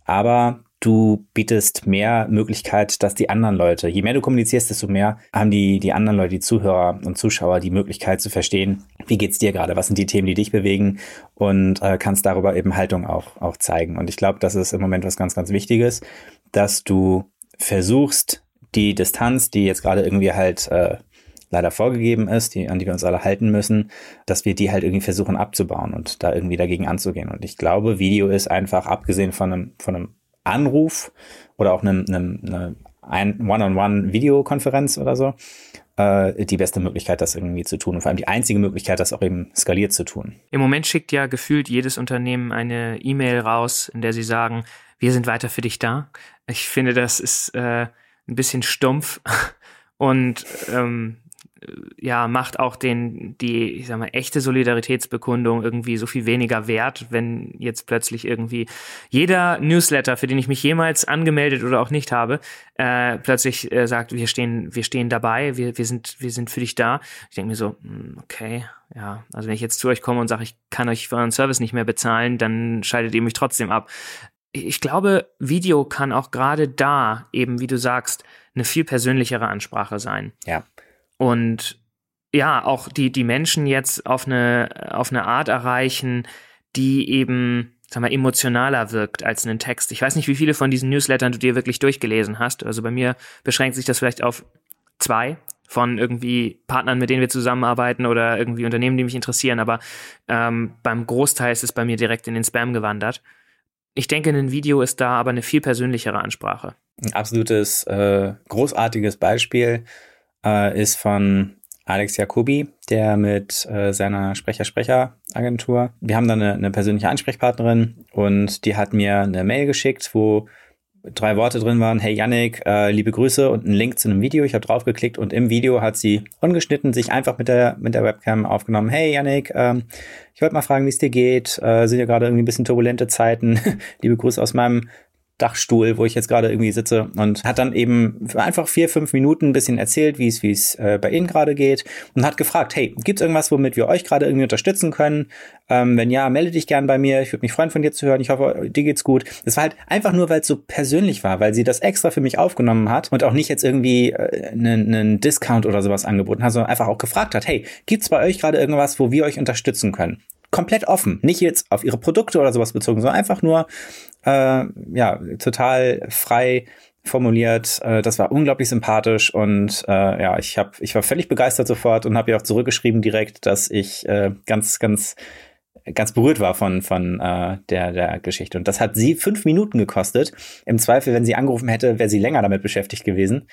aber 0.06 0.64
du 0.84 1.26
bietest 1.34 1.88
mehr 1.88 2.28
Möglichkeit, 2.30 3.02
dass 3.04 3.16
die 3.16 3.30
anderen 3.30 3.56
Leute, 3.56 3.88
je 3.88 4.02
mehr 4.02 4.14
du 4.14 4.22
kommunizierst, 4.22 4.70
desto 4.70 4.88
mehr 4.88 5.18
haben 5.32 5.50
die, 5.50 5.80
die 5.80 5.94
anderen 5.94 6.18
Leute, 6.18 6.30
die 6.30 6.40
Zuhörer 6.40 7.00
und 7.06 7.18
Zuschauer 7.18 7.60
die 7.60 7.72
Möglichkeit 7.72 8.20
zu 8.20 8.30
verstehen, 8.30 8.84
wie 9.08 9.18
geht's 9.18 9.40
dir 9.40 9.54
gerade, 9.54 9.76
was 9.76 9.88
sind 9.88 9.98
die 9.98 10.06
Themen, 10.06 10.28
die 10.28 10.34
dich 10.34 10.52
bewegen 10.52 11.00
und 11.36 11.82
äh, 11.82 11.98
kannst 11.98 12.26
darüber 12.26 12.56
eben 12.56 12.76
Haltung 12.76 13.06
auch, 13.06 13.38
auch 13.42 13.56
zeigen. 13.58 13.98
Und 13.98 14.10
ich 14.10 14.18
glaube, 14.18 14.40
das 14.40 14.56
ist 14.56 14.74
im 14.74 14.82
Moment 14.82 15.06
was 15.06 15.16
ganz, 15.16 15.36
ganz 15.36 15.52
Wichtiges, 15.52 16.02
dass 16.52 16.84
du 16.84 17.32
versuchst, 17.58 18.44
die 18.76 18.94
Distanz, 18.94 19.50
die 19.50 19.66
jetzt 19.66 19.84
gerade 19.84 20.02
irgendwie 20.02 20.34
halt 20.34 20.68
äh, 20.70 20.98
leider 21.50 21.72
vorgegeben 21.72 22.28
ist, 22.28 22.56
die, 22.56 22.68
an 22.68 22.80
die 22.80 22.86
wir 22.86 22.94
uns 22.94 23.04
alle 23.04 23.24
halten 23.24 23.52
müssen, 23.52 23.92
dass 24.26 24.44
wir 24.44 24.56
die 24.56 24.72
halt 24.72 24.84
irgendwie 24.84 25.04
versuchen 25.04 25.38
abzubauen 25.38 25.94
und 25.94 26.24
da 26.24 26.34
irgendwie 26.34 26.58
dagegen 26.58 26.88
anzugehen. 26.88 27.30
Und 27.30 27.46
ich 27.46 27.58
glaube, 27.58 28.00
Video 28.00 28.28
ist 28.28 28.50
einfach, 28.50 28.88
abgesehen 28.88 29.32
von 29.32 29.54
einem, 29.54 29.72
von 29.78 29.96
einem 29.96 30.16
Anruf 30.44 31.12
oder 31.58 31.74
auch 31.74 31.82
eine, 31.82 32.06
eine, 32.08 32.76
eine 33.02 33.36
One-on-One-Videokonferenz 33.40 34.98
oder 34.98 35.16
so, 35.16 35.34
äh, 35.98 36.46
die 36.46 36.58
beste 36.58 36.80
Möglichkeit, 36.80 37.22
das 37.22 37.36
irgendwie 37.36 37.64
zu 37.64 37.78
tun. 37.78 37.96
Und 37.96 38.02
vor 38.02 38.10
allem 38.10 38.18
die 38.18 38.28
einzige 38.28 38.60
Möglichkeit, 38.60 39.00
das 39.00 39.14
auch 39.14 39.22
eben 39.22 39.52
skaliert 39.56 39.94
zu 39.94 40.04
tun. 40.04 40.36
Im 40.52 40.62
Moment 40.62 40.88
schickt 40.88 41.12
ja 41.12 41.28
gefühlt 41.28 41.70
jedes 41.70 41.98
Unternehmen 41.98 42.52
eine 42.52 43.00
E-Mail 43.02 43.40
raus, 43.40 43.90
in 43.90 44.02
der 44.02 44.14
sie 44.14 44.24
sagen, 44.24 44.64
wir 45.00 45.12
sind 45.12 45.28
weiter 45.28 45.50
für 45.50 45.62
dich 45.62 45.80
da. 45.80 46.10
Ich 46.48 46.68
finde, 46.68 46.94
das 46.94 47.20
ist 47.20 47.54
äh, 47.56 47.88
ein 48.28 48.36
bisschen 48.36 48.64
stumpf 48.64 49.22
und 49.98 50.46
ähm, 50.72 51.18
ja, 52.00 52.28
macht 52.28 52.60
auch 52.60 52.76
den, 52.76 53.38
die, 53.40 53.72
ich 53.74 53.88
sag 53.88 54.00
mal, 54.00 54.10
echte 54.12 54.42
Solidaritätsbekundung 54.42 55.64
irgendwie 55.64 55.98
so 55.98 56.06
viel 56.06 56.26
weniger 56.26 56.68
wert, 56.68 57.08
wenn 57.10 57.54
jetzt 57.58 57.88
plötzlich 57.88 58.26
irgendwie 58.26 58.68
jeder 59.10 59.58
Newsletter, 59.60 60.18
für 60.18 60.28
den 60.28 60.38
ich 60.38 60.48
mich 60.48 60.62
jemals 60.64 61.06
angemeldet 61.06 61.64
oder 61.64 61.82
auch 61.82 61.90
nicht 61.90 62.12
habe, 62.12 62.40
äh, 62.76 63.18
plötzlich 63.18 63.72
äh, 63.72 63.88
sagt, 63.88 64.12
wir 64.14 64.28
stehen, 64.28 64.74
wir 64.76 64.84
stehen 64.84 65.10
dabei, 65.10 65.58
wir, 65.58 65.78
wir 65.78 65.86
sind, 65.86 66.16
wir 66.20 66.32
sind 66.32 66.50
für 66.50 66.60
dich 66.60 66.76
da. 66.76 67.00
Ich 67.30 67.36
denke 67.36 67.50
mir 67.50 67.56
so, 67.56 67.76
hm, 67.82 68.18
okay, 68.24 68.66
ja, 68.96 69.24
also 69.34 69.48
wenn 69.48 69.56
ich 69.56 69.62
jetzt 69.62 69.80
zu 69.80 69.88
euch 69.88 70.02
komme 70.02 70.22
und 70.22 70.28
sage, 70.28 70.44
ich 70.44 70.56
kann 70.70 70.90
euch 70.90 71.08
für 71.08 71.16
euren 71.16 71.32
Service 71.32 71.60
nicht 71.60 71.74
mehr 71.74 71.86
bezahlen, 71.86 72.38
dann 72.38 72.84
schaltet 72.84 73.16
ihr 73.16 73.22
mich 73.22 73.34
trotzdem 73.34 73.72
ab. 73.72 73.90
Ich 74.52 74.82
glaube, 74.82 75.28
Video 75.40 75.84
kann 75.84 76.12
auch 76.12 76.30
gerade 76.30 76.68
da 76.68 77.28
eben, 77.34 77.60
wie 77.60 77.68
du 77.68 77.78
sagst, 77.78 78.24
eine 78.54 78.66
viel 78.66 78.84
persönlichere 78.84 79.48
Ansprache 79.48 79.98
sein. 79.98 80.32
Ja. 80.46 80.64
Und 81.24 81.80
ja, 82.34 82.66
auch 82.66 82.90
die, 82.90 83.10
die 83.10 83.24
Menschen 83.24 83.66
jetzt 83.66 84.06
auf 84.06 84.28
eine, 84.28 84.90
auf 84.92 85.10
eine 85.10 85.24
Art 85.24 85.48
erreichen, 85.48 86.28
die 86.76 87.10
eben, 87.10 87.80
sag 87.90 88.02
mal, 88.02 88.12
emotionaler 88.12 88.92
wirkt 88.92 89.24
als 89.24 89.48
einen 89.48 89.58
Text. 89.58 89.94
Ich 89.94 90.02
weiß 90.02 90.18
nicht, 90.18 90.28
wie 90.28 90.36
viele 90.36 90.54
von 90.54 90.70
diesen 90.70 90.90
Newslettern 90.90 91.32
du 91.32 91.38
dir 91.38 91.56
wirklich 91.56 91.80
durchgelesen 91.80 92.40
hast. 92.40 92.66
Also 92.66 92.82
bei 92.82 92.92
mir 92.92 93.16
beschränkt 93.46 93.78
sich 93.78 93.86
das 93.86 94.00
vielleicht 94.00 94.22
auf 94.22 94.46
zwei 95.00 95.38
von 95.66 95.98
irgendwie 95.98 96.60
Partnern, 96.68 96.98
mit 96.98 97.10
denen 97.10 97.22
wir 97.22 97.30
zusammenarbeiten 97.30 98.06
oder 98.06 98.38
irgendwie 98.38 98.66
Unternehmen, 98.66 98.98
die 98.98 99.06
mich 99.06 99.16
interessieren, 99.16 99.60
aber 99.60 99.80
ähm, 100.28 100.74
beim 100.84 101.08
Großteil 101.08 101.54
ist 101.54 101.64
es 101.64 101.72
bei 101.72 101.86
mir 101.86 101.96
direkt 101.96 102.28
in 102.28 102.34
den 102.34 102.44
Spam 102.44 102.74
gewandert. 102.74 103.24
Ich 103.96 104.08
denke, 104.08 104.30
ein 104.30 104.52
Video 104.52 104.82
ist 104.82 105.00
da 105.00 105.12
aber 105.12 105.30
eine 105.30 105.42
viel 105.42 105.62
persönlichere 105.62 106.20
Ansprache. 106.20 106.76
Ein 107.02 107.14
absolutes, 107.14 107.84
äh, 107.86 108.34
großartiges 108.50 109.18
Beispiel 109.18 109.86
äh, 110.46 110.80
ist 110.80 110.96
von 110.96 111.56
Alex 111.86 112.16
Jacobi, 112.18 112.68
der 112.90 113.18
mit 113.18 113.66
äh, 113.70 113.92
seiner 113.94 114.36
Sprecher-Sprecher-Agentur, 114.36 115.94
wir 116.00 116.16
haben 116.16 116.28
da 116.28 116.34
eine, 116.34 116.54
eine 116.54 116.72
persönliche 116.72 117.10
Ansprechpartnerin 117.10 118.06
und 118.12 118.66
die 118.66 118.76
hat 118.76 118.94
mir 118.94 119.20
eine 119.20 119.44
Mail 119.44 119.66
geschickt, 119.66 120.12
wo 120.14 120.48
drei 121.04 121.36
Worte 121.36 121.60
drin 121.60 121.80
waren, 121.82 122.00
hey 122.00 122.14
Yannick, 122.14 122.62
äh, 122.66 122.92
liebe 122.92 123.12
Grüße 123.12 123.50
und 123.50 123.66
ein 123.66 123.74
Link 123.74 124.00
zu 124.00 124.10
einem 124.10 124.22
Video. 124.22 124.46
Ich 124.46 124.54
habe 124.54 124.66
draufgeklickt 124.66 125.18
und 125.18 125.34
im 125.34 125.50
Video 125.50 125.82
hat 125.82 125.98
sie 125.98 126.24
ungeschnitten 126.40 126.94
sich 126.94 127.12
einfach 127.12 127.38
mit 127.38 127.50
der, 127.50 127.76
mit 127.80 127.94
der 127.94 128.04
Webcam 128.04 128.46
aufgenommen. 128.46 128.88
Hey 128.88 129.12
Yannick, 129.12 129.52
ähm, 129.54 129.84
ich 130.34 130.42
wollte 130.42 130.54
mal 130.54 130.62
fragen, 130.62 130.86
wie 130.86 130.90
es 130.90 131.00
dir 131.00 131.10
geht. 131.10 131.60
Äh, 131.62 131.88
sind 131.88 132.00
ja 132.00 132.06
gerade 132.06 132.26
irgendwie 132.28 132.44
ein 132.44 132.46
bisschen 132.46 132.64
turbulente 132.64 133.08
Zeiten. 133.08 133.60
liebe 134.02 134.16
Grüße 134.16 134.42
aus 134.42 134.54
meinem 134.54 134.90
Dachstuhl, 135.40 135.98
wo 135.98 136.06
ich 136.06 136.14
jetzt 136.14 136.28
gerade 136.28 136.50
irgendwie 136.50 136.72
sitze 136.72 137.10
und 137.18 137.44
hat 137.44 137.58
dann 137.58 137.74
eben 137.74 138.28
einfach 138.36 138.68
vier, 138.68 138.88
fünf 138.88 139.14
Minuten 139.14 139.48
ein 139.48 139.54
bisschen 139.54 139.80
erzählt, 139.80 140.20
wie 140.20 140.28
es, 140.28 140.44
wie 140.44 140.52
es 140.52 140.76
äh, 140.76 141.00
bei 141.02 141.10
Ihnen 141.10 141.26
gerade 141.26 141.56
geht 141.56 141.84
und 142.14 142.24
hat 142.24 142.38
gefragt, 142.38 142.76
hey, 142.76 142.96
gibt's 143.04 143.22
irgendwas, 143.22 143.52
womit 143.52 143.76
wir 143.76 143.88
euch 143.88 144.04
gerade 144.04 144.28
irgendwie 144.28 144.44
unterstützen 144.44 144.92
können? 144.92 145.28
Ähm, 145.70 145.98
wenn 145.98 146.12
ja, 146.12 146.30
melde 146.30 146.52
dich 146.52 146.68
gern 146.68 146.86
bei 146.86 147.00
mir. 147.00 147.22
Ich 147.22 147.34
würde 147.34 147.42
mich 147.42 147.52
freuen, 147.52 147.72
von 147.72 147.82
dir 147.82 147.92
zu 147.92 148.06
hören. 148.06 148.22
Ich 148.22 148.30
hoffe, 148.30 148.70
dir 148.70 148.84
geht's 148.84 149.04
gut. 149.04 149.24
Das 149.44 149.58
war 149.58 149.64
halt 149.64 149.76
einfach 149.88 150.14
nur, 150.14 150.30
weil 150.30 150.42
es 150.42 150.48
so 150.48 150.58
persönlich 150.58 151.24
war, 151.24 151.40
weil 151.40 151.54
sie 151.56 151.64
das 151.64 151.80
extra 151.80 152.12
für 152.12 152.22
mich 152.22 152.38
aufgenommen 152.38 152.90
hat 152.90 153.12
und 153.12 153.24
auch 153.24 153.34
nicht 153.34 153.50
jetzt 153.50 153.64
irgendwie 153.64 154.12
äh, 154.12 154.50
einen, 154.52 154.94
einen 154.94 155.20
Discount 155.20 155.66
oder 155.66 155.82
sowas 155.82 156.06
angeboten 156.06 156.44
hat, 156.44 156.54
sondern 156.54 156.70
einfach 156.70 156.88
auch 156.88 157.00
gefragt 157.00 157.34
hat, 157.34 157.48
hey, 157.48 157.66
gibt's 157.88 158.10
bei 158.10 158.24
euch 158.24 158.40
gerade 158.40 158.60
irgendwas, 158.60 159.00
wo 159.00 159.12
wir 159.12 159.24
euch 159.26 159.40
unterstützen 159.40 159.92
können? 159.92 160.22
komplett 160.54 160.88
offen. 160.88 161.20
Nicht 161.24 161.42
jetzt 161.42 161.66
auf 161.72 161.84
ihre 161.84 161.98
Produkte 161.98 162.40
oder 162.40 162.54
sowas 162.54 162.72
bezogen, 162.72 163.02
sondern 163.02 163.18
einfach 163.18 163.42
nur, 163.42 163.66
äh, 164.26 164.66
ja, 164.94 165.20
total 165.40 166.06
frei 166.10 166.66
formuliert. 167.04 167.80
Äh, 167.84 168.02
das 168.02 168.20
war 168.20 168.32
unglaublich 168.32 168.70
sympathisch 168.70 169.34
und 169.34 169.84
äh, 169.88 170.22
ja, 170.22 170.38
ich 170.40 170.58
habe, 170.58 170.72
ich 170.80 170.96
war 170.96 171.04
völlig 171.04 171.28
begeistert 171.28 171.68
sofort 171.68 172.06
und 172.06 172.18
habe 172.18 172.32
ihr 172.32 172.38
auch 172.38 172.42
zurückgeschrieben 172.42 173.02
direkt, 173.02 173.46
dass 173.46 173.70
ich 173.70 174.08
äh, 174.08 174.32
ganz, 174.46 174.80
ganz 174.80 175.16
ganz 175.94 176.14
berührt 176.14 176.40
war 176.40 176.54
von, 176.54 176.82
von 176.82 177.20
äh, 177.20 177.58
der, 177.70 177.92
der 177.92 178.20
Geschichte. 178.20 178.58
Und 178.58 178.68
das 178.68 178.80
hat 178.80 178.96
sie 178.96 179.16
fünf 179.16 179.46
Minuten 179.46 179.78
gekostet. 179.78 180.32
Im 180.66 180.78
Zweifel, 180.78 181.14
wenn 181.14 181.26
sie 181.26 181.36
angerufen 181.36 181.68
hätte, 181.68 182.00
wäre 182.00 182.10
sie 182.10 182.20
länger 182.20 182.42
damit 182.42 182.62
beschäftigt 182.62 183.04
gewesen. 183.04 183.48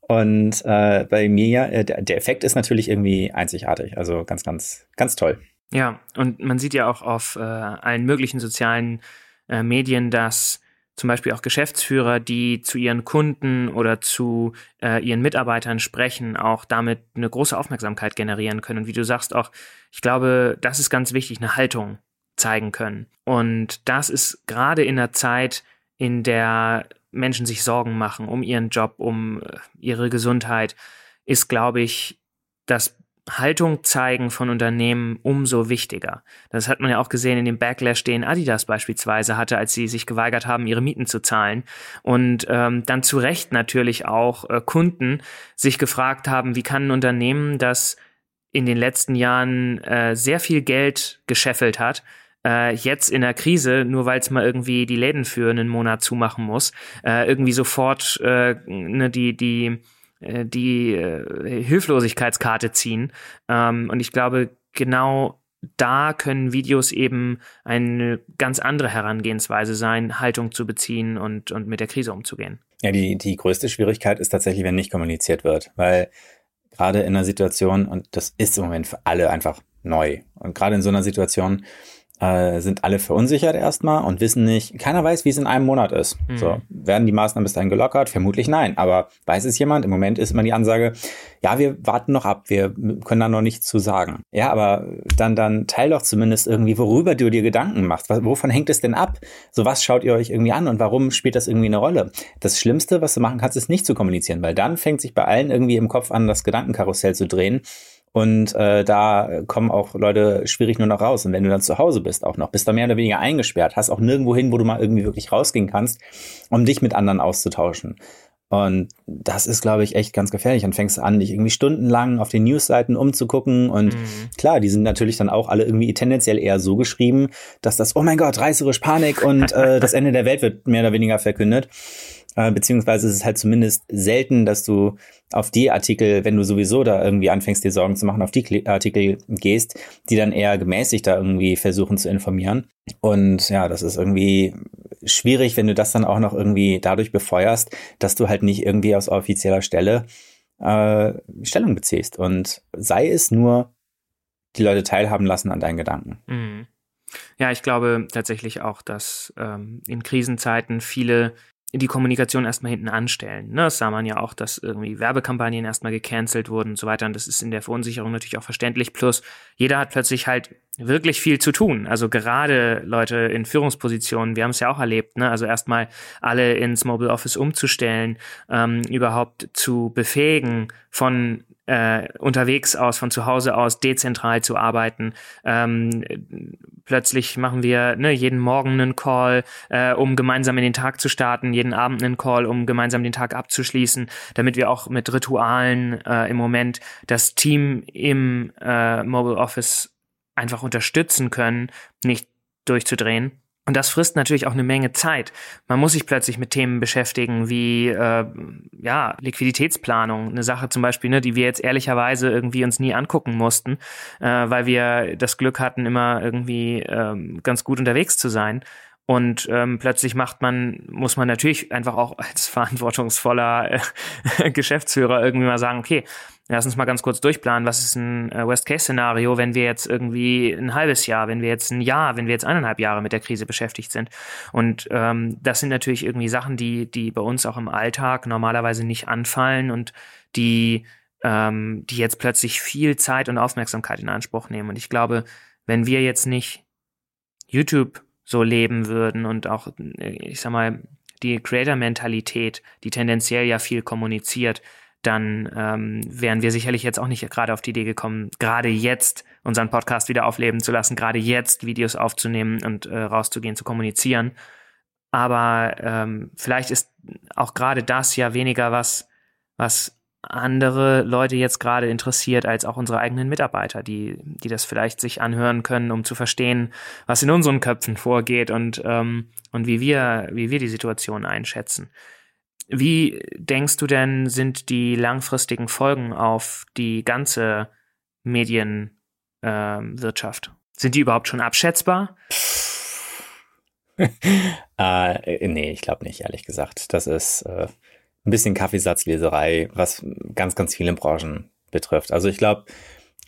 Und 0.00 0.62
äh, 0.64 1.04
bei 1.04 1.28
mir, 1.28 1.72
äh, 1.72 1.84
der 1.84 2.16
Effekt 2.16 2.44
ist 2.44 2.54
natürlich 2.54 2.88
irgendwie 2.88 3.32
einzigartig. 3.32 3.98
Also 3.98 4.24
ganz, 4.24 4.44
ganz, 4.44 4.86
ganz 4.96 5.16
toll. 5.16 5.40
Ja, 5.72 5.98
und 6.16 6.38
man 6.38 6.60
sieht 6.60 6.74
ja 6.74 6.88
auch 6.88 7.02
auf 7.02 7.36
äh, 7.36 7.40
allen 7.40 8.04
möglichen 8.04 8.38
sozialen 8.38 9.00
äh, 9.48 9.62
Medien, 9.62 10.10
dass 10.10 10.60
zum 10.96 11.08
Beispiel 11.08 11.32
auch 11.32 11.42
Geschäftsführer, 11.42 12.20
die 12.20 12.62
zu 12.62 12.78
ihren 12.78 13.04
Kunden 13.04 13.68
oder 13.68 14.00
zu 14.00 14.54
äh, 14.82 15.04
ihren 15.04 15.20
Mitarbeitern 15.20 15.78
sprechen, 15.78 16.36
auch 16.36 16.64
damit 16.64 17.00
eine 17.14 17.28
große 17.28 17.56
Aufmerksamkeit 17.56 18.16
generieren 18.16 18.62
können. 18.62 18.80
Und 18.80 18.86
wie 18.86 18.92
du 18.92 19.04
sagst 19.04 19.34
auch, 19.34 19.52
ich 19.92 20.00
glaube, 20.00 20.56
das 20.60 20.78
ist 20.78 20.88
ganz 20.88 21.12
wichtig, 21.12 21.38
eine 21.38 21.56
Haltung 21.56 21.98
zeigen 22.36 22.72
können. 22.72 23.06
Und 23.24 23.86
das 23.88 24.08
ist 24.08 24.46
gerade 24.46 24.84
in 24.84 24.96
der 24.96 25.12
Zeit, 25.12 25.64
in 25.98 26.22
der 26.22 26.88
Menschen 27.10 27.46
sich 27.46 27.62
Sorgen 27.62 27.96
machen 27.98 28.28
um 28.28 28.42
ihren 28.42 28.70
Job, 28.70 28.94
um 28.96 29.42
äh, 29.42 29.58
ihre 29.78 30.08
Gesundheit, 30.08 30.76
ist, 31.26 31.48
glaube 31.48 31.80
ich, 31.80 32.18
das 32.66 32.96
Haltung 33.28 33.82
zeigen 33.82 34.30
von 34.30 34.50
Unternehmen 34.50 35.18
umso 35.22 35.68
wichtiger. 35.68 36.22
Das 36.50 36.68
hat 36.68 36.80
man 36.80 36.90
ja 36.90 37.00
auch 37.00 37.08
gesehen 37.08 37.38
in 37.38 37.44
dem 37.44 37.58
Backlash, 37.58 38.04
den 38.04 38.22
Adidas 38.22 38.66
beispielsweise 38.66 39.36
hatte, 39.36 39.58
als 39.58 39.72
sie 39.72 39.88
sich 39.88 40.06
geweigert 40.06 40.46
haben, 40.46 40.66
ihre 40.66 40.80
Mieten 40.80 41.06
zu 41.06 41.20
zahlen. 41.20 41.64
Und 42.02 42.46
ähm, 42.48 42.84
dann 42.86 43.02
zu 43.02 43.18
Recht 43.18 43.52
natürlich 43.52 44.06
auch 44.06 44.48
äh, 44.48 44.60
Kunden 44.64 45.22
sich 45.56 45.78
gefragt 45.78 46.28
haben, 46.28 46.54
wie 46.54 46.62
kann 46.62 46.86
ein 46.86 46.90
Unternehmen, 46.92 47.58
das 47.58 47.96
in 48.52 48.64
den 48.64 48.78
letzten 48.78 49.16
Jahren 49.16 49.82
äh, 49.82 50.14
sehr 50.14 50.40
viel 50.40 50.62
Geld 50.62 51.20
gescheffelt 51.26 51.78
hat, 51.80 52.04
äh, 52.46 52.74
jetzt 52.74 53.10
in 53.10 53.22
der 53.22 53.34
Krise, 53.34 53.84
nur 53.84 54.06
weil 54.06 54.20
es 54.20 54.30
mal 54.30 54.44
irgendwie 54.44 54.86
die 54.86 54.96
Läden 54.96 55.24
für 55.24 55.50
einen 55.50 55.68
Monat 55.68 56.00
zumachen 56.00 56.44
muss, 56.44 56.72
äh, 57.04 57.26
irgendwie 57.26 57.52
sofort 57.52 58.20
äh, 58.22 58.54
ne, 58.66 59.10
die, 59.10 59.36
die 59.36 59.82
die 60.20 60.94
äh, 60.94 61.62
Hilflosigkeitskarte 61.62 62.72
ziehen. 62.72 63.12
Ähm, 63.48 63.90
und 63.90 64.00
ich 64.00 64.12
glaube, 64.12 64.50
genau 64.72 65.40
da 65.76 66.12
können 66.12 66.52
Videos 66.52 66.92
eben 66.92 67.40
eine 67.64 68.20
ganz 68.38 68.58
andere 68.58 68.88
Herangehensweise 68.88 69.74
sein, 69.74 70.20
Haltung 70.20 70.52
zu 70.52 70.66
beziehen 70.66 71.18
und, 71.18 71.50
und 71.50 71.66
mit 71.66 71.80
der 71.80 71.86
Krise 71.86 72.12
umzugehen. 72.12 72.60
Ja, 72.82 72.92
die, 72.92 73.16
die 73.16 73.36
größte 73.36 73.68
Schwierigkeit 73.68 74.20
ist 74.20 74.28
tatsächlich, 74.28 74.64
wenn 74.64 74.74
nicht 74.74 74.92
kommuniziert 74.92 75.44
wird, 75.44 75.70
weil 75.76 76.10
gerade 76.70 77.00
in 77.00 77.08
einer 77.08 77.24
Situation, 77.24 77.86
und 77.86 78.08
das 78.12 78.34
ist 78.36 78.58
im 78.58 78.64
Moment 78.64 78.86
für 78.86 79.00
alle 79.04 79.30
einfach 79.30 79.60
neu, 79.82 80.20
und 80.34 80.54
gerade 80.54 80.76
in 80.76 80.82
so 80.82 80.90
einer 80.90 81.02
Situation 81.02 81.64
äh, 82.20 82.60
sind 82.60 82.84
alle 82.84 82.98
verunsichert 82.98 83.54
erstmal 83.54 84.02
und 84.04 84.20
wissen 84.20 84.44
nicht, 84.44 84.78
keiner 84.78 85.04
weiß, 85.04 85.24
wie 85.24 85.28
es 85.28 85.38
in 85.38 85.46
einem 85.46 85.66
Monat 85.66 85.92
ist. 85.92 86.16
Mhm. 86.28 86.38
So, 86.38 86.60
werden 86.68 87.06
die 87.06 87.12
Maßnahmen 87.12 87.44
bis 87.44 87.52
dahin 87.52 87.68
gelockert? 87.68 88.08
Vermutlich 88.08 88.48
nein. 88.48 88.78
Aber 88.78 89.08
weiß 89.26 89.44
es 89.44 89.58
jemand? 89.58 89.84
Im 89.84 89.90
Moment 89.90 90.18
ist 90.18 90.30
immer 90.30 90.42
die 90.42 90.52
Ansage, 90.52 90.94
ja, 91.42 91.58
wir 91.58 91.76
warten 91.86 92.12
noch 92.12 92.24
ab, 92.24 92.44
wir 92.46 92.74
können 93.04 93.20
da 93.20 93.28
noch 93.28 93.42
nichts 93.42 93.66
zu 93.66 93.78
sagen. 93.78 94.22
Ja, 94.32 94.50
aber 94.50 94.86
dann, 95.16 95.36
dann 95.36 95.66
teil 95.66 95.90
doch 95.90 96.02
zumindest 96.02 96.46
irgendwie, 96.46 96.78
worüber 96.78 97.14
du 97.14 97.30
dir 97.30 97.42
Gedanken 97.42 97.86
machst. 97.86 98.08
Was, 98.08 98.24
wovon 98.24 98.50
hängt 98.50 98.70
es 98.70 98.80
denn 98.80 98.94
ab? 98.94 99.18
So 99.52 99.64
was 99.64 99.84
schaut 99.84 100.02
ihr 100.02 100.14
euch 100.14 100.30
irgendwie 100.30 100.52
an 100.52 100.68
und 100.68 100.78
warum 100.80 101.10
spielt 101.10 101.34
das 101.34 101.48
irgendwie 101.48 101.66
eine 101.66 101.76
Rolle? 101.76 102.12
Das 102.40 102.58
Schlimmste, 102.58 103.02
was 103.02 103.14
du 103.14 103.20
machen 103.20 103.38
kannst, 103.38 103.56
ist 103.56 103.68
nicht 103.68 103.84
zu 103.84 103.94
kommunizieren, 103.94 104.42
weil 104.42 104.54
dann 104.54 104.76
fängt 104.76 105.00
sich 105.00 105.14
bei 105.14 105.24
allen 105.24 105.50
irgendwie 105.50 105.76
im 105.76 105.88
Kopf 105.88 106.10
an, 106.10 106.26
das 106.26 106.44
Gedankenkarussell 106.44 107.14
zu 107.14 107.26
drehen 107.26 107.60
und 108.16 108.54
äh, 108.54 108.82
da 108.82 109.42
kommen 109.46 109.70
auch 109.70 109.94
Leute 109.94 110.46
schwierig 110.46 110.78
nur 110.78 110.88
noch 110.88 111.02
raus. 111.02 111.26
Und 111.26 111.34
wenn 111.34 111.42
du 111.42 111.50
dann 111.50 111.60
zu 111.60 111.76
Hause 111.76 112.00
bist, 112.00 112.24
auch 112.24 112.38
noch, 112.38 112.48
bist 112.50 112.66
da 112.66 112.72
mehr 112.72 112.86
oder 112.86 112.96
weniger 112.96 113.18
eingesperrt, 113.18 113.76
hast 113.76 113.90
auch 113.90 114.00
nirgendwo 114.00 114.34
hin, 114.34 114.50
wo 114.50 114.56
du 114.56 114.64
mal 114.64 114.80
irgendwie 114.80 115.04
wirklich 115.04 115.32
rausgehen 115.32 115.66
kannst, 115.66 116.00
um 116.48 116.64
dich 116.64 116.80
mit 116.80 116.94
anderen 116.94 117.20
auszutauschen. 117.20 117.96
Und 118.48 118.88
das 119.06 119.46
ist, 119.46 119.60
glaube 119.60 119.84
ich, 119.84 119.96
echt 119.96 120.14
ganz 120.14 120.30
gefährlich. 120.30 120.62
Dann 120.62 120.72
fängst 120.72 120.96
du 120.96 121.02
an, 121.02 121.20
dich 121.20 121.30
irgendwie 121.30 121.50
stundenlang 121.50 122.18
auf 122.18 122.30
den 122.30 122.44
Newsseiten 122.44 122.96
umzugucken. 122.96 123.68
Und 123.68 123.92
mhm. 123.92 124.30
klar, 124.38 124.60
die 124.60 124.70
sind 124.70 124.82
natürlich 124.82 125.18
dann 125.18 125.28
auch 125.28 125.50
alle 125.50 125.64
irgendwie 125.64 125.92
tendenziell 125.92 126.38
eher 126.38 126.58
so 126.58 126.76
geschrieben, 126.76 127.28
dass 127.60 127.76
das, 127.76 127.96
oh 127.96 128.02
mein 128.02 128.16
Gott, 128.16 128.38
reißerisch 128.38 128.78
Panik 128.78 129.22
und 129.22 129.52
äh, 129.52 129.78
das 129.78 129.92
Ende 129.92 130.12
der 130.12 130.24
Welt 130.24 130.40
wird 130.40 130.66
mehr 130.66 130.80
oder 130.80 130.92
weniger 130.92 131.18
verkündet. 131.18 131.68
Äh, 132.36 132.52
beziehungsweise 132.52 133.08
ist 133.08 133.14
es 133.14 133.24
halt 133.24 133.38
zumindest 133.38 133.84
selten, 133.88 134.44
dass 134.44 134.62
du 134.62 134.96
auf 135.32 135.50
die 135.50 135.70
Artikel, 135.70 136.24
wenn 136.24 136.36
du 136.36 136.44
sowieso 136.44 136.84
da 136.84 137.02
irgendwie 137.02 137.30
anfängst, 137.30 137.64
dir 137.64 137.72
Sorgen 137.72 137.96
zu 137.96 138.06
machen, 138.06 138.22
auf 138.22 138.30
die 138.30 138.66
Artikel 138.66 139.18
gehst, 139.28 139.78
die 140.10 140.16
dann 140.16 140.32
eher 140.32 140.58
gemäßigt 140.58 141.06
da 141.06 141.16
irgendwie 141.16 141.56
versuchen 141.56 141.96
zu 141.96 142.10
informieren. 142.10 142.68
Und 143.00 143.48
ja, 143.48 143.68
das 143.68 143.82
ist 143.82 143.96
irgendwie 143.96 144.54
schwierig, 145.04 145.56
wenn 145.56 145.66
du 145.66 145.74
das 145.74 145.92
dann 145.92 146.04
auch 146.04 146.18
noch 146.18 146.34
irgendwie 146.34 146.78
dadurch 146.78 147.10
befeuerst, 147.10 147.74
dass 147.98 148.14
du 148.14 148.28
halt 148.28 148.42
nicht 148.42 148.64
irgendwie 148.64 148.94
aus 148.94 149.08
offizieller 149.08 149.62
Stelle 149.62 150.06
äh, 150.58 151.14
Stellung 151.42 151.74
beziehst. 151.74 152.18
Und 152.18 152.62
sei 152.76 153.08
es 153.10 153.30
nur 153.30 153.74
die 154.56 154.62
Leute 154.62 154.82
teilhaben 154.82 155.26
lassen 155.26 155.50
an 155.50 155.60
deinen 155.60 155.76
Gedanken. 155.76 156.18
Mhm. 156.26 156.66
Ja, 157.38 157.50
ich 157.50 157.62
glaube 157.62 158.08
tatsächlich 158.12 158.60
auch, 158.60 158.82
dass 158.82 159.32
ähm, 159.36 159.80
in 159.86 160.02
Krisenzeiten 160.02 160.80
viele 160.80 161.34
die 161.72 161.86
Kommunikation 161.86 162.44
erstmal 162.44 162.70
hinten 162.70 162.88
anstellen. 162.88 163.50
Ne, 163.50 163.62
das 163.62 163.78
sah 163.78 163.90
man 163.90 164.06
ja 164.06 164.18
auch, 164.18 164.34
dass 164.34 164.58
irgendwie 164.58 164.98
Werbekampagnen 164.98 165.64
erstmal 165.64 165.92
gecancelt 165.92 166.48
wurden 166.48 166.70
und 166.70 166.78
so 166.78 166.86
weiter. 166.86 167.06
Und 167.06 167.14
das 167.14 167.26
ist 167.26 167.42
in 167.42 167.50
der 167.50 167.62
Verunsicherung 167.62 168.12
natürlich 168.12 168.38
auch 168.38 168.42
verständlich. 168.42 168.92
Plus, 168.92 169.22
jeder 169.56 169.78
hat 169.78 169.90
plötzlich 169.90 170.26
halt 170.26 170.54
wirklich 170.78 171.20
viel 171.20 171.38
zu 171.38 171.52
tun. 171.52 171.86
Also 171.86 172.08
gerade 172.08 172.82
Leute 172.84 173.16
in 173.16 173.46
Führungspositionen, 173.46 174.36
wir 174.36 174.44
haben 174.44 174.50
es 174.50 174.60
ja 174.60 174.70
auch 174.70 174.78
erlebt, 174.78 175.16
ne? 175.18 175.30
also 175.30 175.44
erstmal 175.46 175.88
alle 176.20 176.54
ins 176.54 176.84
Mobile 176.84 177.10
Office 177.10 177.36
umzustellen, 177.36 178.18
ähm, 178.48 178.82
überhaupt 178.82 179.48
zu 179.52 179.90
befähigen, 179.94 180.68
von 180.90 181.44
äh, 181.66 182.08
unterwegs 182.18 182.76
aus, 182.76 182.98
von 182.98 183.10
zu 183.10 183.26
Hause 183.26 183.56
aus 183.56 183.80
dezentral 183.80 184.42
zu 184.42 184.56
arbeiten. 184.56 185.12
Ähm, 185.44 186.04
plötzlich 186.84 187.36
machen 187.36 187.62
wir 187.62 187.96
ne, 187.96 188.10
jeden 188.12 188.38
Morgen 188.38 188.72
einen 188.72 188.96
Call, 188.96 189.44
äh, 189.68 189.92
um 189.92 190.16
gemeinsam 190.16 190.56
in 190.58 190.64
den 190.64 190.72
Tag 190.72 191.00
zu 191.00 191.08
starten, 191.08 191.52
jeden 191.52 191.74
Abend 191.74 192.02
einen 192.02 192.16
Call, 192.16 192.46
um 192.46 192.66
gemeinsam 192.66 193.02
den 193.02 193.12
Tag 193.12 193.34
abzuschließen, 193.34 194.08
damit 194.34 194.56
wir 194.56 194.70
auch 194.70 194.88
mit 194.88 195.12
Ritualen 195.12 196.00
äh, 196.06 196.30
im 196.30 196.36
Moment 196.36 196.80
das 197.06 197.34
Team 197.34 197.82
im 197.92 198.52
äh, 198.60 199.02
Mobile 199.02 199.36
Office 199.36 199.92
einfach 200.34 200.62
unterstützen 200.62 201.30
können, 201.30 201.70
nicht 202.04 202.28
durchzudrehen. 202.66 203.32
Und 203.66 203.76
das 203.76 203.90
frisst 203.90 204.14
natürlich 204.14 204.46
auch 204.46 204.52
eine 204.52 204.62
Menge 204.62 204.92
Zeit. 204.92 205.32
Man 205.66 205.80
muss 205.80 205.92
sich 205.92 206.06
plötzlich 206.06 206.38
mit 206.38 206.50
Themen 206.50 206.78
beschäftigen 206.78 207.48
wie 207.48 207.88
äh, 207.88 208.24
ja 208.80 209.16
Liquiditätsplanung, 209.20 210.28
eine 210.28 210.44
Sache 210.44 210.68
zum 210.68 210.82
Beispiel, 210.82 211.10
ne, 211.10 211.20
die 211.20 211.34
wir 211.34 211.44
jetzt 211.44 211.62
ehrlicherweise 211.62 212.30
irgendwie 212.30 212.62
uns 212.62 212.78
nie 212.78 212.94
angucken 212.94 213.36
mussten, 213.36 213.78
äh, 214.20 214.26
weil 214.26 214.66
wir 214.66 215.16
das 215.16 215.36
Glück 215.36 215.58
hatten, 215.58 215.84
immer 215.84 216.22
irgendwie 216.22 216.80
äh, 216.80 217.40
ganz 217.42 217.64
gut 217.64 217.80
unterwegs 217.80 218.16
zu 218.16 218.28
sein. 218.28 218.62
Und 219.08 219.48
ähm, 219.50 219.78
plötzlich 219.78 220.16
macht 220.16 220.42
man, 220.42 220.82
muss 220.90 221.16
man 221.16 221.28
natürlich 221.28 221.70
einfach 221.72 221.96
auch 221.96 222.18
als 222.18 222.46
verantwortungsvoller 222.48 223.80
äh, 224.38 224.50
Geschäftsführer 224.50 225.24
irgendwie 225.24 225.46
mal 225.46 225.58
sagen, 225.58 225.78
okay, 225.78 226.04
Lass 226.48 226.64
uns 226.64 226.76
mal 226.76 226.84
ganz 226.84 227.02
kurz 227.02 227.20
durchplanen. 227.20 227.66
Was 227.66 227.80
ist 227.80 227.96
ein 227.96 228.30
äh, 228.30 228.46
Worst-Case-Szenario, 228.46 229.36
wenn 229.36 229.54
wir 229.54 229.64
jetzt 229.64 229.86
irgendwie 229.86 230.52
ein 230.52 230.74
halbes 230.74 231.06
Jahr, 231.06 231.26
wenn 231.26 231.42
wir 231.42 231.48
jetzt 231.48 231.72
ein 231.72 231.80
Jahr, 231.80 232.16
wenn 232.16 232.26
wir 232.26 232.32
jetzt 232.32 232.44
eineinhalb 232.44 232.78
Jahre 232.78 233.02
mit 233.02 233.12
der 233.12 233.18
Krise 233.18 233.46
beschäftigt 233.46 233.90
sind? 233.90 234.10
Und 234.52 234.86
ähm, 234.92 235.38
das 235.42 235.58
sind 235.58 235.70
natürlich 235.70 236.04
irgendwie 236.04 236.28
Sachen, 236.28 236.56
die, 236.56 236.88
die 236.88 237.10
bei 237.10 237.20
uns 237.20 237.46
auch 237.46 237.56
im 237.56 237.68
Alltag 237.68 238.26
normalerweise 238.26 238.86
nicht 238.86 239.08
anfallen 239.08 239.72
und 239.72 239.92
die, 240.36 240.86
ähm, 241.24 241.84
die 241.86 241.96
jetzt 241.96 242.20
plötzlich 242.20 242.60
viel 242.60 242.94
Zeit 242.94 243.28
und 243.28 243.38
Aufmerksamkeit 243.38 243.98
in 243.98 244.08
Anspruch 244.08 244.48
nehmen. 244.48 244.68
Und 244.68 244.78
ich 244.78 244.88
glaube, 244.88 245.24
wenn 245.66 245.86
wir 245.86 246.02
jetzt 246.02 246.26
nicht 246.26 246.62
YouTube 247.48 248.04
so 248.24 248.44
leben 248.44 248.86
würden 248.86 249.26
und 249.26 249.48
auch, 249.48 249.66
äh, 249.98 250.10
ich 250.28 250.40
sag 250.40 250.52
mal, 250.52 250.80
die 251.24 251.40
Creator-Mentalität, 251.40 252.62
die 252.84 252.90
tendenziell 252.90 253.46
ja 253.46 253.58
viel 253.58 253.82
kommuniziert, 253.82 254.62
dann 255.02 255.50
ähm, 255.54 256.00
wären 256.08 256.42
wir 256.42 256.50
sicherlich 256.50 256.82
jetzt 256.82 256.98
auch 256.98 257.06
nicht 257.06 257.28
gerade 257.30 257.52
auf 257.52 257.62
die 257.62 257.70
Idee 257.70 257.84
gekommen, 257.84 258.30
gerade 258.38 258.68
jetzt 258.68 259.24
unseren 259.44 259.70
Podcast 259.70 260.08
wieder 260.08 260.26
aufleben 260.26 260.60
zu 260.60 260.72
lassen, 260.72 260.96
gerade 260.96 261.18
jetzt 261.18 261.64
Videos 261.64 261.94
aufzunehmen 261.96 262.62
und 262.64 262.86
äh, 262.86 262.98
rauszugehen, 262.98 263.56
zu 263.56 263.64
kommunizieren. 263.64 264.32
Aber 265.12 265.76
ähm, 265.78 266.30
vielleicht 266.36 266.70
ist 266.70 266.92
auch 267.34 267.54
gerade 267.54 267.82
das 267.82 268.16
ja 268.16 268.34
weniger 268.34 268.72
was, 268.72 269.08
was 269.56 269.96
andere 270.22 271.02
Leute 271.02 271.36
jetzt 271.36 271.60
gerade 271.60 271.88
interessiert 271.88 272.46
als 272.46 272.64
auch 272.64 272.76
unsere 272.76 272.98
eigenen 272.98 273.28
Mitarbeiter, 273.28 273.82
die, 273.82 274.18
die 274.22 274.48
das 274.48 274.64
vielleicht 274.64 275.00
sich 275.00 275.20
anhören 275.20 275.62
können, 275.62 275.92
um 275.92 276.04
zu 276.04 276.14
verstehen, 276.14 276.72
was 277.06 277.22
in 277.22 277.30
unseren 277.30 277.60
Köpfen 277.60 277.96
vorgeht 277.96 278.50
und, 278.50 278.82
ähm, 278.84 279.30
und 279.52 279.66
wie 279.66 279.80
wir, 279.80 280.28
wie 280.32 280.50
wir 280.50 280.58
die 280.58 280.68
Situation 280.68 281.24
einschätzen. 281.24 281.90
Wie 282.68 283.20
denkst 283.36 283.76
du 283.76 283.86
denn, 283.86 284.28
sind 284.28 284.70
die 284.70 284.96
langfristigen 284.96 285.68
Folgen 285.68 286.12
auf 286.12 286.66
die 286.76 287.04
ganze 287.04 287.68
Medienwirtschaft? 288.24 290.48
Äh, 290.48 290.50
sind 290.76 290.94
die 290.94 291.00
überhaupt 291.00 291.28
schon 291.28 291.40
abschätzbar? 291.40 292.16
äh, 294.78 295.48
nee, 295.48 295.70
ich 295.70 295.80
glaube 295.80 296.04
nicht, 296.04 296.22
ehrlich 296.22 296.44
gesagt. 296.44 296.92
Das 296.92 297.06
ist 297.06 297.42
äh, 297.42 297.68
ein 298.24 298.30
bisschen 298.30 298.54
Kaffeesatzleserei, 298.54 299.68
was 299.72 300.04
ganz, 300.34 300.54
ganz 300.54 300.74
viele 300.74 300.92
Branchen 300.92 301.50
betrifft. 301.70 302.12
Also 302.12 302.28
ich 302.28 302.36
glaube, 302.36 302.64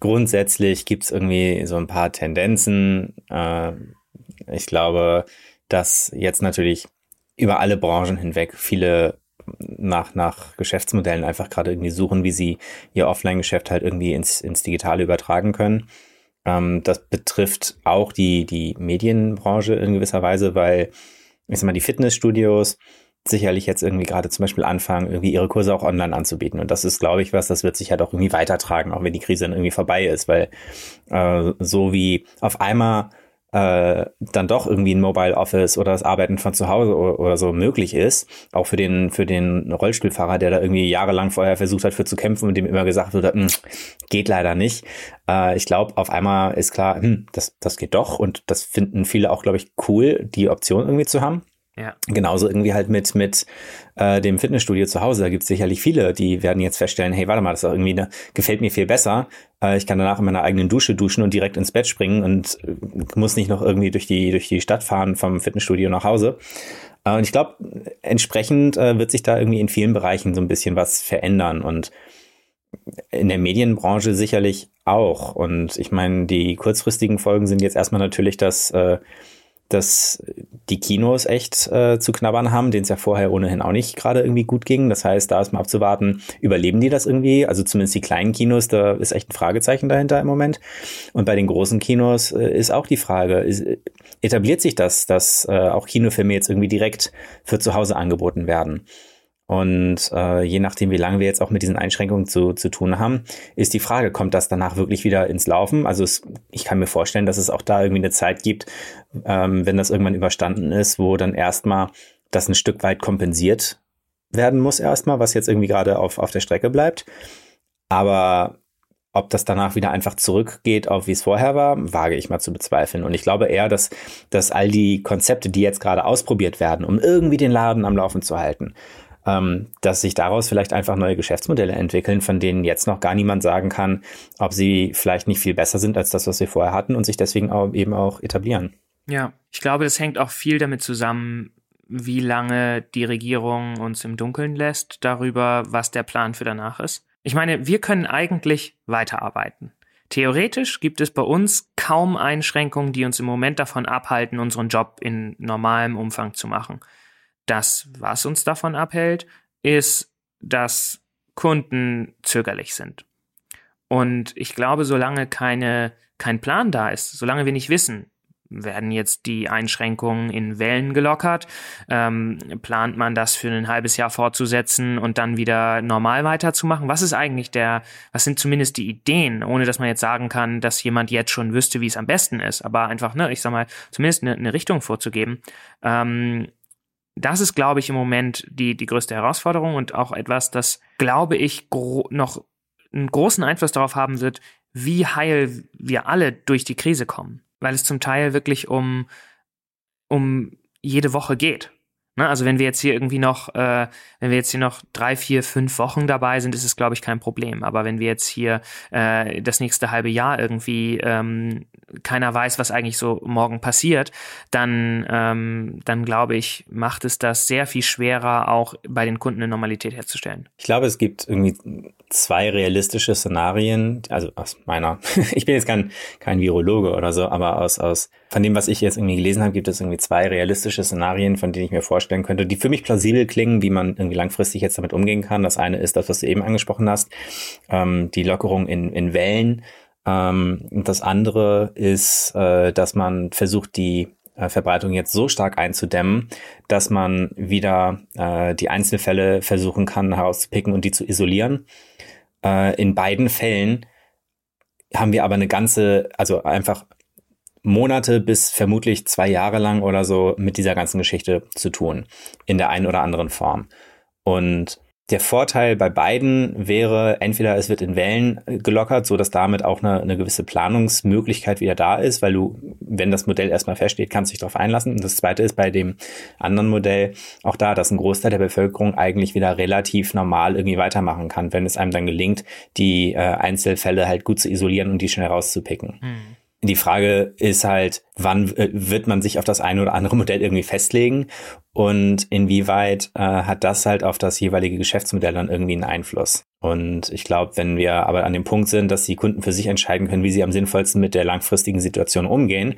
grundsätzlich 0.01 0.85
gibt 0.85 1.05
es 1.05 1.11
irgendwie 1.11 1.65
so 1.67 1.77
ein 1.77 1.87
paar 1.87 2.13
Tendenzen. 2.13 3.15
Äh, 3.31 3.73
ich 4.53 4.67
glaube, 4.67 5.25
dass 5.69 6.13
jetzt 6.15 6.43
natürlich 6.43 6.87
über 7.37 7.61
alle 7.61 7.77
Branchen 7.77 8.17
hinweg 8.17 8.55
viele 8.55 9.19
nach, 9.59 10.15
nach 10.15 10.57
Geschäftsmodellen 10.57 11.25
einfach 11.25 11.51
gerade 11.51 11.73
irgendwie 11.73 11.91
suchen, 11.91 12.25
wie 12.25 12.33
sie 12.33 12.59
ihr 12.95 13.09
Offline-Geschäft 13.09 13.71
halt 13.71 13.83
irgendwie 13.83 14.13
ins, 14.13 14.41
ins 14.41 14.63
Digitale 14.63 15.03
übertragen 15.03 15.53
können. 15.53 15.89
Ähm, 16.45 16.83
das 16.83 17.07
betrifft 17.09 17.79
auch 17.85 18.13
die, 18.13 18.47
die 18.47 18.75
Medienbranche 18.79 19.75
in 19.75 19.95
gewisser 19.95 20.23
Weise, 20.23 20.55
weil, 20.55 20.91
ich 21.49 21.59
sag 21.59 21.67
mal, 21.67 21.73
die 21.73 21.81
Fitnessstudios 21.81 22.79
sicherlich 23.27 23.67
jetzt 23.67 23.83
irgendwie 23.83 24.07
gerade 24.07 24.29
zum 24.31 24.45
Beispiel 24.45 24.65
anfangen, 24.65 25.11
irgendwie 25.11 25.33
ihre 25.33 25.49
Kurse 25.49 25.75
auch 25.75 25.83
online 25.83 26.15
anzubieten. 26.15 26.61
Und 26.61 26.71
das 26.71 26.85
ist, 26.85 26.99
glaube 26.99 27.23
ich, 27.23 27.33
was, 27.33 27.47
das 27.47 27.63
wird 27.63 27.77
sich 27.77 27.91
halt 27.91 28.01
auch 28.01 28.13
irgendwie 28.13 28.33
weitertragen, 28.33 28.93
auch 28.93 29.03
wenn 29.03 29.13
die 29.13 29.19
Krise 29.19 29.45
dann 29.45 29.53
irgendwie 29.53 29.71
vorbei 29.71 30.07
ist, 30.07 30.29
weil 30.29 30.49
äh, 31.11 31.53
so 31.59 31.93
wie 31.93 32.27
auf 32.41 32.61
einmal 32.61 33.11
äh, 33.53 34.07
dann 34.21 34.49
doch 34.49 34.67
irgendwie 34.67 34.95
ein 34.95 35.01
Mobile 35.01 35.37
Office 35.37 35.79
oder 35.79 35.93
das 35.93 36.03
Arbeiten 36.03 36.39
von 36.39 36.55
zu 36.55 36.69
Hause 36.69 36.95
oder, 36.95 37.37
so 37.37 37.53
möglich 37.53 37.95
ist, 37.95 38.29
auch 38.53 38.67
für 38.67 38.77
den 38.77 39.11
für 39.11 39.27
den 39.27 39.73
Rollstuhlfahrer, 39.73 40.39
der 40.39 40.51
da 40.51 40.61
irgendwie 40.61 40.89
jahrelang 40.89 41.31
vorher 41.31 41.57
versucht 41.57 41.85
hat, 41.85 41.95
für 41.95 42.05
zu 42.05 42.17
kämpfen 42.17 42.49
und 42.49 42.55
dem 42.57 42.67
immer 42.67 42.85
gesagt 42.85 43.15
wurde, 43.15 43.33
hm, 43.33 43.47
geht 44.11 44.29
leider 44.29 44.55
nicht. 44.55 44.85
Äh, 45.29 45.57
ich 45.57 45.67
glaube, 45.67 45.97
auf 45.97 46.11
einmal 46.11 46.55
ist 46.55 46.73
klar, 46.73 47.01
hm, 47.01 47.27
das 47.33 47.57
das 47.61 47.77
geht 47.77 47.95
doch 47.95 48.19
und 48.19 48.43
das 48.47 48.65
finden 48.65 49.05
viele 49.05 49.31
auch, 49.31 49.43
glaube 49.43 49.57
ich, 49.57 49.73
cool, 49.89 50.29
die 50.35 50.51
Option 50.51 50.85
irgendwie 50.85 51.07
zu 51.07 51.21
haben. 51.21 51.43
Genauso 52.07 52.49
irgendwie 52.49 52.75
halt 52.75 52.89
mit, 52.89 53.15
mit 53.15 53.47
äh, 53.95 54.21
dem 54.21 54.39
Fitnessstudio 54.39 54.87
zu 54.87 55.01
Hause. 55.01 55.23
Da 55.23 55.29
gibt 55.29 55.43
es 55.43 55.49
sicherlich 55.49 55.81
viele, 55.81 56.13
die 56.13 56.43
werden 56.43 56.61
jetzt 56.61 56.79
feststellen, 56.79 57.13
hey, 57.13 57.29
warte 57.29 57.43
mal, 57.43 57.53
das 57.53 57.63
ist 57.63 57.71
irgendwie 57.71 57.95
ne, 57.95 58.09
gefällt 58.35 58.61
mir 58.61 58.71
viel 58.71 58.87
besser. 58.87 59.29
Äh, 59.63 59.77
ich 59.77 59.87
kann 59.87 59.99
danach 59.99 60.19
in 60.19 60.25
meiner 60.25 60.43
eigenen 60.43 60.69
Dusche 60.69 60.95
duschen 60.95 61.23
und 61.23 61.35
direkt 61.35 61.57
ins 61.57 61.73
Bett 61.73 61.87
springen 61.87 62.23
und 62.25 62.59
äh, 62.65 62.75
muss 63.15 63.37
nicht 63.37 63.49
noch 63.49 63.63
irgendwie 63.63 63.91
durch 63.91 64.07
die, 64.07 64.31
durch 64.31 64.49
die 64.49 64.61
Stadt 64.61 64.83
fahren 64.83 65.17
vom 65.17 65.41
Fitnessstudio 65.41 65.89
nach 65.89 66.05
Hause. 66.05 66.39
Äh, 67.05 67.17
und 67.17 67.23
ich 67.23 67.33
glaube, 67.33 67.55
entsprechend 68.03 68.77
äh, 68.77 68.99
wird 68.99 69.11
sich 69.11 69.23
da 69.23 69.39
irgendwie 69.39 69.61
in 69.61 69.69
vielen 69.69 69.93
Bereichen 69.93 70.35
so 70.35 70.41
ein 70.41 70.49
bisschen 70.49 70.77
was 70.77 71.03
verändern. 71.03 71.63
Und 71.63 71.91
in 73.11 73.29
der 73.29 73.39
Medienbranche 73.39 74.15
sicherlich 74.15 74.69
auch. 74.85 75.35
Und 75.35 75.79
ich 75.79 75.93
meine, 75.93 76.27
die 76.27 76.57
kurzfristigen 76.57 77.19
Folgen 77.19 77.47
sind 77.47 77.63
jetzt 77.63 77.77
erstmal 77.77 78.01
natürlich, 78.01 78.37
dass 78.37 78.71
äh, 78.71 78.99
dass 79.69 80.23
die 80.71 80.81
Kinos 80.81 81.27
echt 81.27 81.71
äh, 81.71 81.99
zu 81.99 82.13
knabbern 82.13 82.51
haben, 82.53 82.71
denen 82.71 82.83
es 82.83 82.89
ja 82.89 82.97
vorher 82.97 83.31
ohnehin 83.33 83.63
auch 83.63 83.73
nicht 83.73 83.97
gerade 83.97 84.21
irgendwie 84.21 84.45
gut 84.45 84.65
ging. 84.65 84.89
Das 84.89 85.05
heißt, 85.05 85.31
da 85.31 85.41
ist 85.41 85.53
mal 85.53 85.61
abzuwarten, 85.61 86.23
überleben 86.41 86.81
die 86.81 86.89
das 86.89 87.07
irgendwie? 87.07 87.47
Also 87.47 87.63
zumindest 87.63 87.95
die 87.95 88.01
kleinen 88.01 88.33
Kinos, 88.33 88.69
da 88.69 88.93
ist 88.93 89.13
echt 89.13 89.31
ein 89.31 89.35
Fragezeichen 89.35 89.89
dahinter 89.89 90.21
im 90.21 90.27
Moment. 90.27 90.61
Und 91.13 91.25
bei 91.25 91.37
den 91.37 91.47
großen 91.47 91.79
Kinos 91.81 92.33
äh, 92.33 92.51
ist 92.51 92.71
auch 92.71 92.87
die 92.87 92.97
Frage, 92.97 93.41
ist, 93.41 93.65
etabliert 94.21 94.61
sich 94.61 94.75
das, 94.75 95.07
dass 95.07 95.47
äh, 95.49 95.69
auch 95.69 95.87
Kinofilme 95.87 96.35
jetzt 96.35 96.49
irgendwie 96.49 96.69
direkt 96.69 97.13
für 97.45 97.59
zu 97.59 97.75
Hause 97.75 97.97
angeboten 97.97 98.47
werden? 98.47 98.87
Und 99.49 100.13
äh, 100.13 100.43
je 100.43 100.61
nachdem, 100.61 100.91
wie 100.91 100.99
lange 100.99 101.21
wir 101.21 101.27
jetzt 101.27 101.41
auch 101.41 101.49
mit 101.49 101.63
diesen 101.63 101.77
Einschränkungen 101.77 102.27
zu, 102.27 102.53
zu 102.53 102.69
tun 102.69 102.99
haben, 102.99 103.25
ist 103.57 103.73
die 103.73 103.81
Frage, 103.81 104.13
kommt 104.13 104.35
das 104.35 104.49
danach 104.49 104.77
wirklich 104.77 105.05
wieder 105.05 105.27
ins 105.27 105.47
Laufen? 105.47 105.87
Also 105.87 106.05
es, 106.05 106.21
ich 106.51 106.65
kann 106.65 106.79
mir 106.79 106.87
vorstellen, 106.87 107.25
dass 107.25 107.39
es 107.39 107.49
auch 107.49 107.63
da 107.63 107.83
irgendwie 107.83 108.03
eine 108.03 108.11
Zeit 108.11 108.43
gibt, 108.43 108.67
ähm, 109.25 109.65
wenn 109.65 109.79
das 109.79 109.89
irgendwann 109.89 110.15
überstanden 110.15 110.71
ist, 110.71 110.99
wo 110.99 111.17
dann 111.17 111.33
erstmal 111.33 111.89
das 112.31 112.47
ein 112.47 112.55
Stück 112.55 112.83
weit 112.83 113.01
kompensiert 113.01 113.81
werden 114.31 114.61
muss 114.61 114.81
erstmal, 114.81 115.19
was 115.19 115.33
jetzt 115.33 115.49
irgendwie 115.49 115.69
gerade 115.69 115.99
auf, 115.99 116.19
auf 116.19 116.31
der 116.31 116.41
Strecke 116.41 116.69
bleibt. 116.69 117.07
Aber 117.89 118.59
ob 119.15 119.31
das 119.31 119.47
danach 119.47 119.77
wieder 119.77 119.91
einfach 119.91 120.15
zurückgeht 120.15 120.89
auf 120.89 121.07
wie 121.07 121.13
es 121.13 121.23
vorher 121.23 121.55
war, 121.55 121.77
wage 121.95 122.17
ich 122.17 122.29
mal 122.29 122.39
zu 122.39 122.53
bezweifeln. 122.53 123.03
Und 123.03 123.15
ich 123.15 123.23
glaube 123.23 123.47
eher, 123.47 123.71
dass, 123.71 123.89
dass 124.29 124.51
all 124.51 124.69
die 124.69 125.03
Konzepte, 125.03 125.49
die 125.49 125.63
jetzt 125.63 125.81
gerade 125.81 126.05
ausprobiert 126.05 126.61
werden, 126.61 126.85
um 126.85 126.99
irgendwie 126.99 127.39
den 127.39 127.51
Laden 127.51 127.87
am 127.87 127.97
Laufen 127.97 128.21
zu 128.21 128.39
halten, 128.39 128.75
dass 129.81 130.01
sich 130.01 130.15
daraus 130.15 130.49
vielleicht 130.49 130.73
einfach 130.73 130.97
neue 130.97 131.17
Geschäftsmodelle 131.17 131.73
entwickeln, 131.73 132.21
von 132.21 132.41
denen 132.41 132.65
jetzt 132.65 132.87
noch 132.87 133.01
gar 133.01 133.15
niemand 133.15 133.43
sagen 133.43 133.69
kann, 133.69 134.03
ob 134.39 134.53
sie 134.53 134.93
vielleicht 134.95 135.29
nicht 135.29 135.41
viel 135.41 135.55
besser 135.55 135.79
sind 135.79 135.97
als 135.97 136.11
das, 136.11 136.27
was 136.27 136.41
wir 136.41 136.49
vorher 136.49 136.73
hatten 136.73 136.97
und 136.97 137.05
sich 137.05 137.17
deswegen 137.17 137.51
auch 137.51 137.75
eben 137.75 137.93
auch 137.93 138.23
etablieren. 138.23 138.75
Ja, 139.07 139.33
ich 139.51 139.61
glaube, 139.61 139.85
es 139.85 139.99
hängt 139.99 140.19
auch 140.19 140.31
viel 140.31 140.59
damit 140.59 140.83
zusammen, 140.83 141.51
wie 141.89 142.21
lange 142.21 142.83
die 142.83 143.05
Regierung 143.05 143.79
uns 143.81 144.05
im 144.05 144.17
Dunkeln 144.17 144.55
lässt 144.55 145.05
darüber, 145.05 145.63
was 145.67 145.91
der 145.91 146.03
Plan 146.03 146.35
für 146.35 146.45
danach 146.45 146.81
ist. 146.81 147.07
Ich 147.23 147.35
meine, 147.35 147.67
wir 147.67 147.81
können 147.81 148.07
eigentlich 148.07 148.79
weiterarbeiten. 148.87 149.73
Theoretisch 150.11 150.81
gibt 150.81 151.01
es 151.01 151.11
bei 151.11 151.23
uns 151.23 151.71
kaum 151.77 152.17
Einschränkungen, 152.17 152.93
die 152.93 153.05
uns 153.05 153.21
im 153.21 153.27
Moment 153.27 153.59
davon 153.59 153.87
abhalten, 153.87 154.39
unseren 154.39 154.69
Job 154.69 154.99
in 155.01 155.37
normalem 155.39 155.97
Umfang 155.97 156.35
zu 156.35 156.47
machen. 156.47 156.81
Das, 157.49 157.89
was 157.99 158.27
uns 158.27 158.45
davon 158.45 158.77
abhält, 158.77 159.27
ist, 159.63 160.13
dass 160.41 161.03
Kunden 161.35 162.15
zögerlich 162.23 162.75
sind. 162.75 163.07
Und 163.89 164.37
ich 164.37 164.55
glaube, 164.55 164.85
solange 164.85 165.27
keine, 165.27 165.93
kein 166.19 166.41
Plan 166.41 166.71
da 166.71 166.91
ist, 166.91 167.13
solange 167.13 167.47
wir 167.47 167.53
nicht 167.53 167.71
wissen, 167.71 168.11
werden 168.51 168.91
jetzt 168.91 169.27
die 169.27 169.49
Einschränkungen 169.49 170.31
in 170.31 170.59
Wellen 170.59 170.95
gelockert? 170.95 171.47
Ähm, 171.89 172.39
plant 172.63 172.97
man 172.97 173.15
das 173.15 173.35
für 173.35 173.51
ein 173.51 173.69
halbes 173.69 173.97
Jahr 173.97 174.11
fortzusetzen 174.11 174.99
und 174.99 175.19
dann 175.19 175.37
wieder 175.37 175.83
normal 175.83 176.25
weiterzumachen? 176.25 176.89
Was 176.89 177.03
ist 177.03 177.13
eigentlich 177.13 177.51
der, 177.51 177.83
was 178.13 178.25
sind 178.25 178.39
zumindest 178.39 178.77
die 178.77 178.89
Ideen, 178.89 179.43
ohne 179.43 179.65
dass 179.65 179.79
man 179.79 179.89
jetzt 179.89 180.01
sagen 180.01 180.29
kann, 180.29 180.61
dass 180.61 180.83
jemand 180.83 181.11
jetzt 181.11 181.31
schon 181.31 181.53
wüsste, 181.53 181.81
wie 181.81 181.87
es 181.87 181.97
am 181.97 182.07
besten 182.07 182.41
ist, 182.41 182.63
aber 182.63 182.89
einfach, 182.89 183.15
ne, 183.15 183.31
ich 183.33 183.41
sag 183.41 183.53
mal, 183.53 183.67
zumindest 183.91 184.23
eine, 184.23 184.35
eine 184.35 184.53
Richtung 184.53 184.81
vorzugeben. 184.81 185.43
Ähm, 185.83 186.49
das 187.21 187.41
ist, 187.41 187.55
glaube 187.55 187.81
ich, 187.81 187.89
im 187.89 187.95
Moment 187.95 188.47
die, 188.51 188.77
die 188.77 188.87
größte 188.87 189.15
Herausforderung 189.15 189.75
und 189.75 189.95
auch 189.95 190.13
etwas, 190.13 190.51
das, 190.51 190.81
glaube 190.99 191.37
ich, 191.37 191.69
noch 191.71 192.45
einen 192.93 193.09
großen 193.09 193.45
Einfluss 193.45 193.73
darauf 193.73 193.95
haben 193.95 194.21
wird, 194.21 194.41
wie 194.73 195.07
heil 195.07 195.69
wir 195.73 196.07
alle 196.07 196.33
durch 196.33 196.65
die 196.65 196.77
Krise 196.77 197.07
kommen 197.07 197.43
weil 197.61 197.75
es 197.75 197.85
zum 197.85 198.01
Teil 198.01 198.33
wirklich 198.33 198.69
um, 198.69 199.09
um 200.09 200.53
jede 200.83 201.13
Woche 201.13 201.37
geht. 201.37 201.73
Ne? 202.19 202.29
Also 202.29 202.45
wenn 202.45 202.59
wir 202.59 202.67
jetzt 202.67 202.81
hier 202.81 202.93
irgendwie 202.93 203.19
noch, 203.19 203.55
äh, 203.55 203.87
wenn 204.21 204.31
wir 204.31 204.37
jetzt 204.37 204.51
hier 204.51 204.61
noch 204.61 204.83
drei, 204.93 205.17
vier, 205.17 205.43
fünf 205.43 205.79
Wochen 205.79 206.07
dabei 206.07 206.41
sind, 206.41 206.55
ist 206.55 206.65
es, 206.65 206.77
glaube 206.77 206.95
ich, 206.95 207.01
kein 207.01 207.21
Problem. 207.21 207.63
Aber 207.63 207.85
wenn 207.85 208.01
wir 208.01 208.09
jetzt 208.09 208.27
hier 208.27 208.61
äh, 208.91 209.41
das 209.41 209.61
nächste 209.61 209.91
halbe 209.91 210.09
Jahr 210.09 210.39
irgendwie 210.39 210.99
ähm, 210.99 211.67
keiner 212.03 212.35
weiß, 212.35 212.59
was 212.59 212.71
eigentlich 212.71 212.99
so 212.99 213.23
morgen 213.25 213.61
passiert, 213.61 214.11
dann, 214.51 215.07
ähm, 215.09 215.81
dann 215.85 216.05
glaube 216.05 216.37
ich, 216.37 216.65
macht 216.69 217.05
es 217.05 217.19
das 217.19 217.47
sehr 217.47 217.67
viel 217.67 217.83
schwerer, 217.83 218.49
auch 218.49 218.75
bei 218.89 219.05
den 219.05 219.19
Kunden 219.19 219.41
eine 219.41 219.49
Normalität 219.49 219.95
herzustellen. 219.95 220.49
Ich 220.59 220.65
glaube, 220.65 220.87
es 220.87 220.99
gibt 220.99 221.29
irgendwie 221.29 221.57
zwei 222.11 222.51
realistische 222.51 223.15
Szenarien, 223.15 224.03
also 224.09 224.31
aus 224.35 224.57
meiner, 224.65 224.99
ich 225.33 225.45
bin 225.45 225.55
jetzt 225.55 225.67
kein, 225.67 225.91
kein 226.21 226.41
Virologe 226.41 226.93
oder 226.93 227.13
so, 227.13 227.29
aber 227.29 227.61
aus, 227.61 227.79
aus, 227.79 228.11
von 228.31 228.43
dem, 228.43 228.55
was 228.55 228.69
ich 228.69 228.81
jetzt 228.81 228.97
irgendwie 228.97 229.17
gelesen 229.17 229.43
habe, 229.43 229.53
gibt 229.53 229.69
es 229.69 229.81
irgendwie 229.81 229.99
zwei 229.99 230.27
realistische 230.27 230.85
Szenarien, 230.85 231.37
von 231.37 231.53
denen 231.53 231.67
ich 231.67 231.71
mir 231.71 231.83
vorstellen 231.83 232.23
könnte, 232.23 232.47
die 232.47 232.57
für 232.57 232.69
mich 232.69 232.85
plausibel 232.85 233.27
klingen, 233.27 233.63
wie 233.63 233.71
man 233.71 233.97
irgendwie 233.97 234.17
langfristig 234.17 234.63
jetzt 234.63 234.79
damit 234.79 234.93
umgehen 234.93 235.23
kann. 235.23 235.43
Das 235.43 235.59
eine 235.59 235.79
ist 235.79 235.97
das, 235.97 236.09
was 236.09 236.21
du 236.21 236.27
eben 236.27 236.43
angesprochen 236.43 236.89
hast, 236.89 237.11
ähm, 237.69 238.11
die 238.11 238.23
Lockerung 238.23 238.67
in, 238.67 238.93
in 238.93 239.13
Wellen. 239.13 239.63
Ähm, 240.07 240.67
und 240.71 240.89
das 240.89 241.03
andere 241.03 241.73
ist, 241.75 242.35
äh, 242.35 242.73
dass 242.73 242.95
man 242.95 243.31
versucht, 243.33 243.77
die 243.77 244.09
Verbreitung 244.47 244.93
jetzt 244.93 245.13
so 245.13 245.29
stark 245.29 245.59
einzudämmen, 245.59 246.29
dass 246.69 246.91
man 246.91 247.31
wieder 247.35 248.01
äh, 248.15 248.55
die 248.55 248.71
Einzelfälle 248.71 249.43
versuchen 249.43 249.87
kann 249.87 250.15
herauszupicken 250.15 250.73
und 250.73 250.85
die 250.85 250.93
zu 250.93 251.05
isolieren. 251.05 251.67
Äh, 252.45 252.81
in 252.81 252.95
beiden 252.95 253.29
Fällen 253.29 253.87
haben 254.95 255.13
wir 255.13 255.25
aber 255.25 255.35
eine 255.35 255.49
ganze, 255.49 256.09
also 256.17 256.45
einfach 256.45 256.87
Monate 257.63 258.21
bis 258.21 258.51
vermutlich 258.51 259.07
zwei 259.07 259.29
Jahre 259.29 259.59
lang 259.59 259.83
oder 259.83 260.05
so 260.05 260.35
mit 260.39 260.57
dieser 260.57 260.75
ganzen 260.75 260.99
Geschichte 260.99 261.43
zu 261.55 261.71
tun, 261.71 262.07
in 262.47 262.59
der 262.59 262.71
einen 262.71 262.87
oder 262.87 263.03
anderen 263.03 263.29
Form. 263.29 263.69
Und 264.25 264.81
der 265.11 265.21
Vorteil 265.21 265.75
bei 265.75 265.89
beiden 265.89 266.55
wäre, 266.57 267.21
entweder 267.21 267.57
es 267.57 267.71
wird 267.71 267.81
in 267.81 267.97
Wellen 267.97 268.41
äh, 268.47 268.59
gelockert, 268.59 269.07
so 269.07 269.17
dass 269.17 269.31
damit 269.31 269.65
auch 269.65 269.83
eine, 269.83 270.01
eine 270.03 270.19
gewisse 270.19 270.45
Planungsmöglichkeit 270.45 271.61
wieder 271.61 271.75
da 271.75 271.97
ist, 271.97 272.21
weil 272.21 272.35
du, 272.35 272.59
wenn 272.81 273.11
das 273.11 273.27
Modell 273.27 273.49
erstmal 273.49 273.77
feststeht, 273.77 274.11
kannst 274.11 274.31
du 274.31 274.35
dich 274.35 274.41
darauf 274.41 274.57
einlassen. 274.57 274.93
Und 274.93 275.03
das 275.03 275.17
zweite 275.17 275.43
ist 275.43 275.57
bei 275.57 275.71
dem 275.71 275.97
anderen 276.39 276.69
Modell 276.69 277.15
auch 277.43 277.57
da, 277.57 277.75
dass 277.75 277.91
ein 277.91 277.97
Großteil 277.97 278.31
der 278.31 278.39
Bevölkerung 278.39 278.95
eigentlich 278.99 279.35
wieder 279.35 279.57
relativ 279.57 280.13
normal 280.13 280.57
irgendwie 280.57 280.77
weitermachen 280.77 281.29
kann, 281.29 281.53
wenn 281.55 281.65
es 281.65 281.79
einem 281.79 281.91
dann 281.91 282.07
gelingt, 282.07 282.45
die 282.77 283.15
äh, 283.15 283.19
Einzelfälle 283.19 284.07
halt 284.09 284.25
gut 284.25 284.41
zu 284.41 284.51
isolieren 284.51 284.91
und 284.91 285.01
die 285.01 285.09
schnell 285.09 285.29
rauszupicken. 285.29 286.01
Mhm. 286.03 286.38
Die 286.63 286.75
Frage 286.75 287.35
ist 287.39 287.63
halt, 287.63 288.03
wann 288.17 288.55
äh, 288.57 288.71
wird 288.73 289.07
man 289.07 289.23
sich 289.23 289.39
auf 289.39 289.45
das 289.45 289.61
eine 289.61 289.83
oder 289.83 289.95
andere 289.95 290.17
Modell 290.17 290.43
irgendwie 290.43 290.65
festlegen 290.65 291.29
und 291.73 292.27
inwieweit 292.31 293.11
äh, 293.15 293.21
hat 293.21 293.63
das 293.63 293.87
halt 293.87 294.03
auf 294.03 294.19
das 294.19 294.41
jeweilige 294.41 294.77
Geschäftsmodell 294.77 295.35
dann 295.35 295.49
irgendwie 295.49 295.75
einen 295.75 295.85
Einfluss. 295.85 296.45
Und 296.61 297.11
ich 297.11 297.23
glaube, 297.23 297.57
wenn 297.57 297.77
wir 297.77 298.07
aber 298.07 298.25
an 298.25 298.33
dem 298.33 298.43
Punkt 298.43 298.69
sind, 298.69 298.91
dass 298.91 299.05
die 299.05 299.15
Kunden 299.15 299.43
für 299.43 299.53
sich 299.53 299.69
entscheiden 299.69 300.09
können, 300.09 300.25
wie 300.25 300.33
sie 300.33 300.43
am 300.43 300.51
sinnvollsten 300.51 301.01
mit 301.01 301.15
der 301.15 301.25
langfristigen 301.25 301.81
Situation 301.81 302.27
umgehen, 302.27 302.75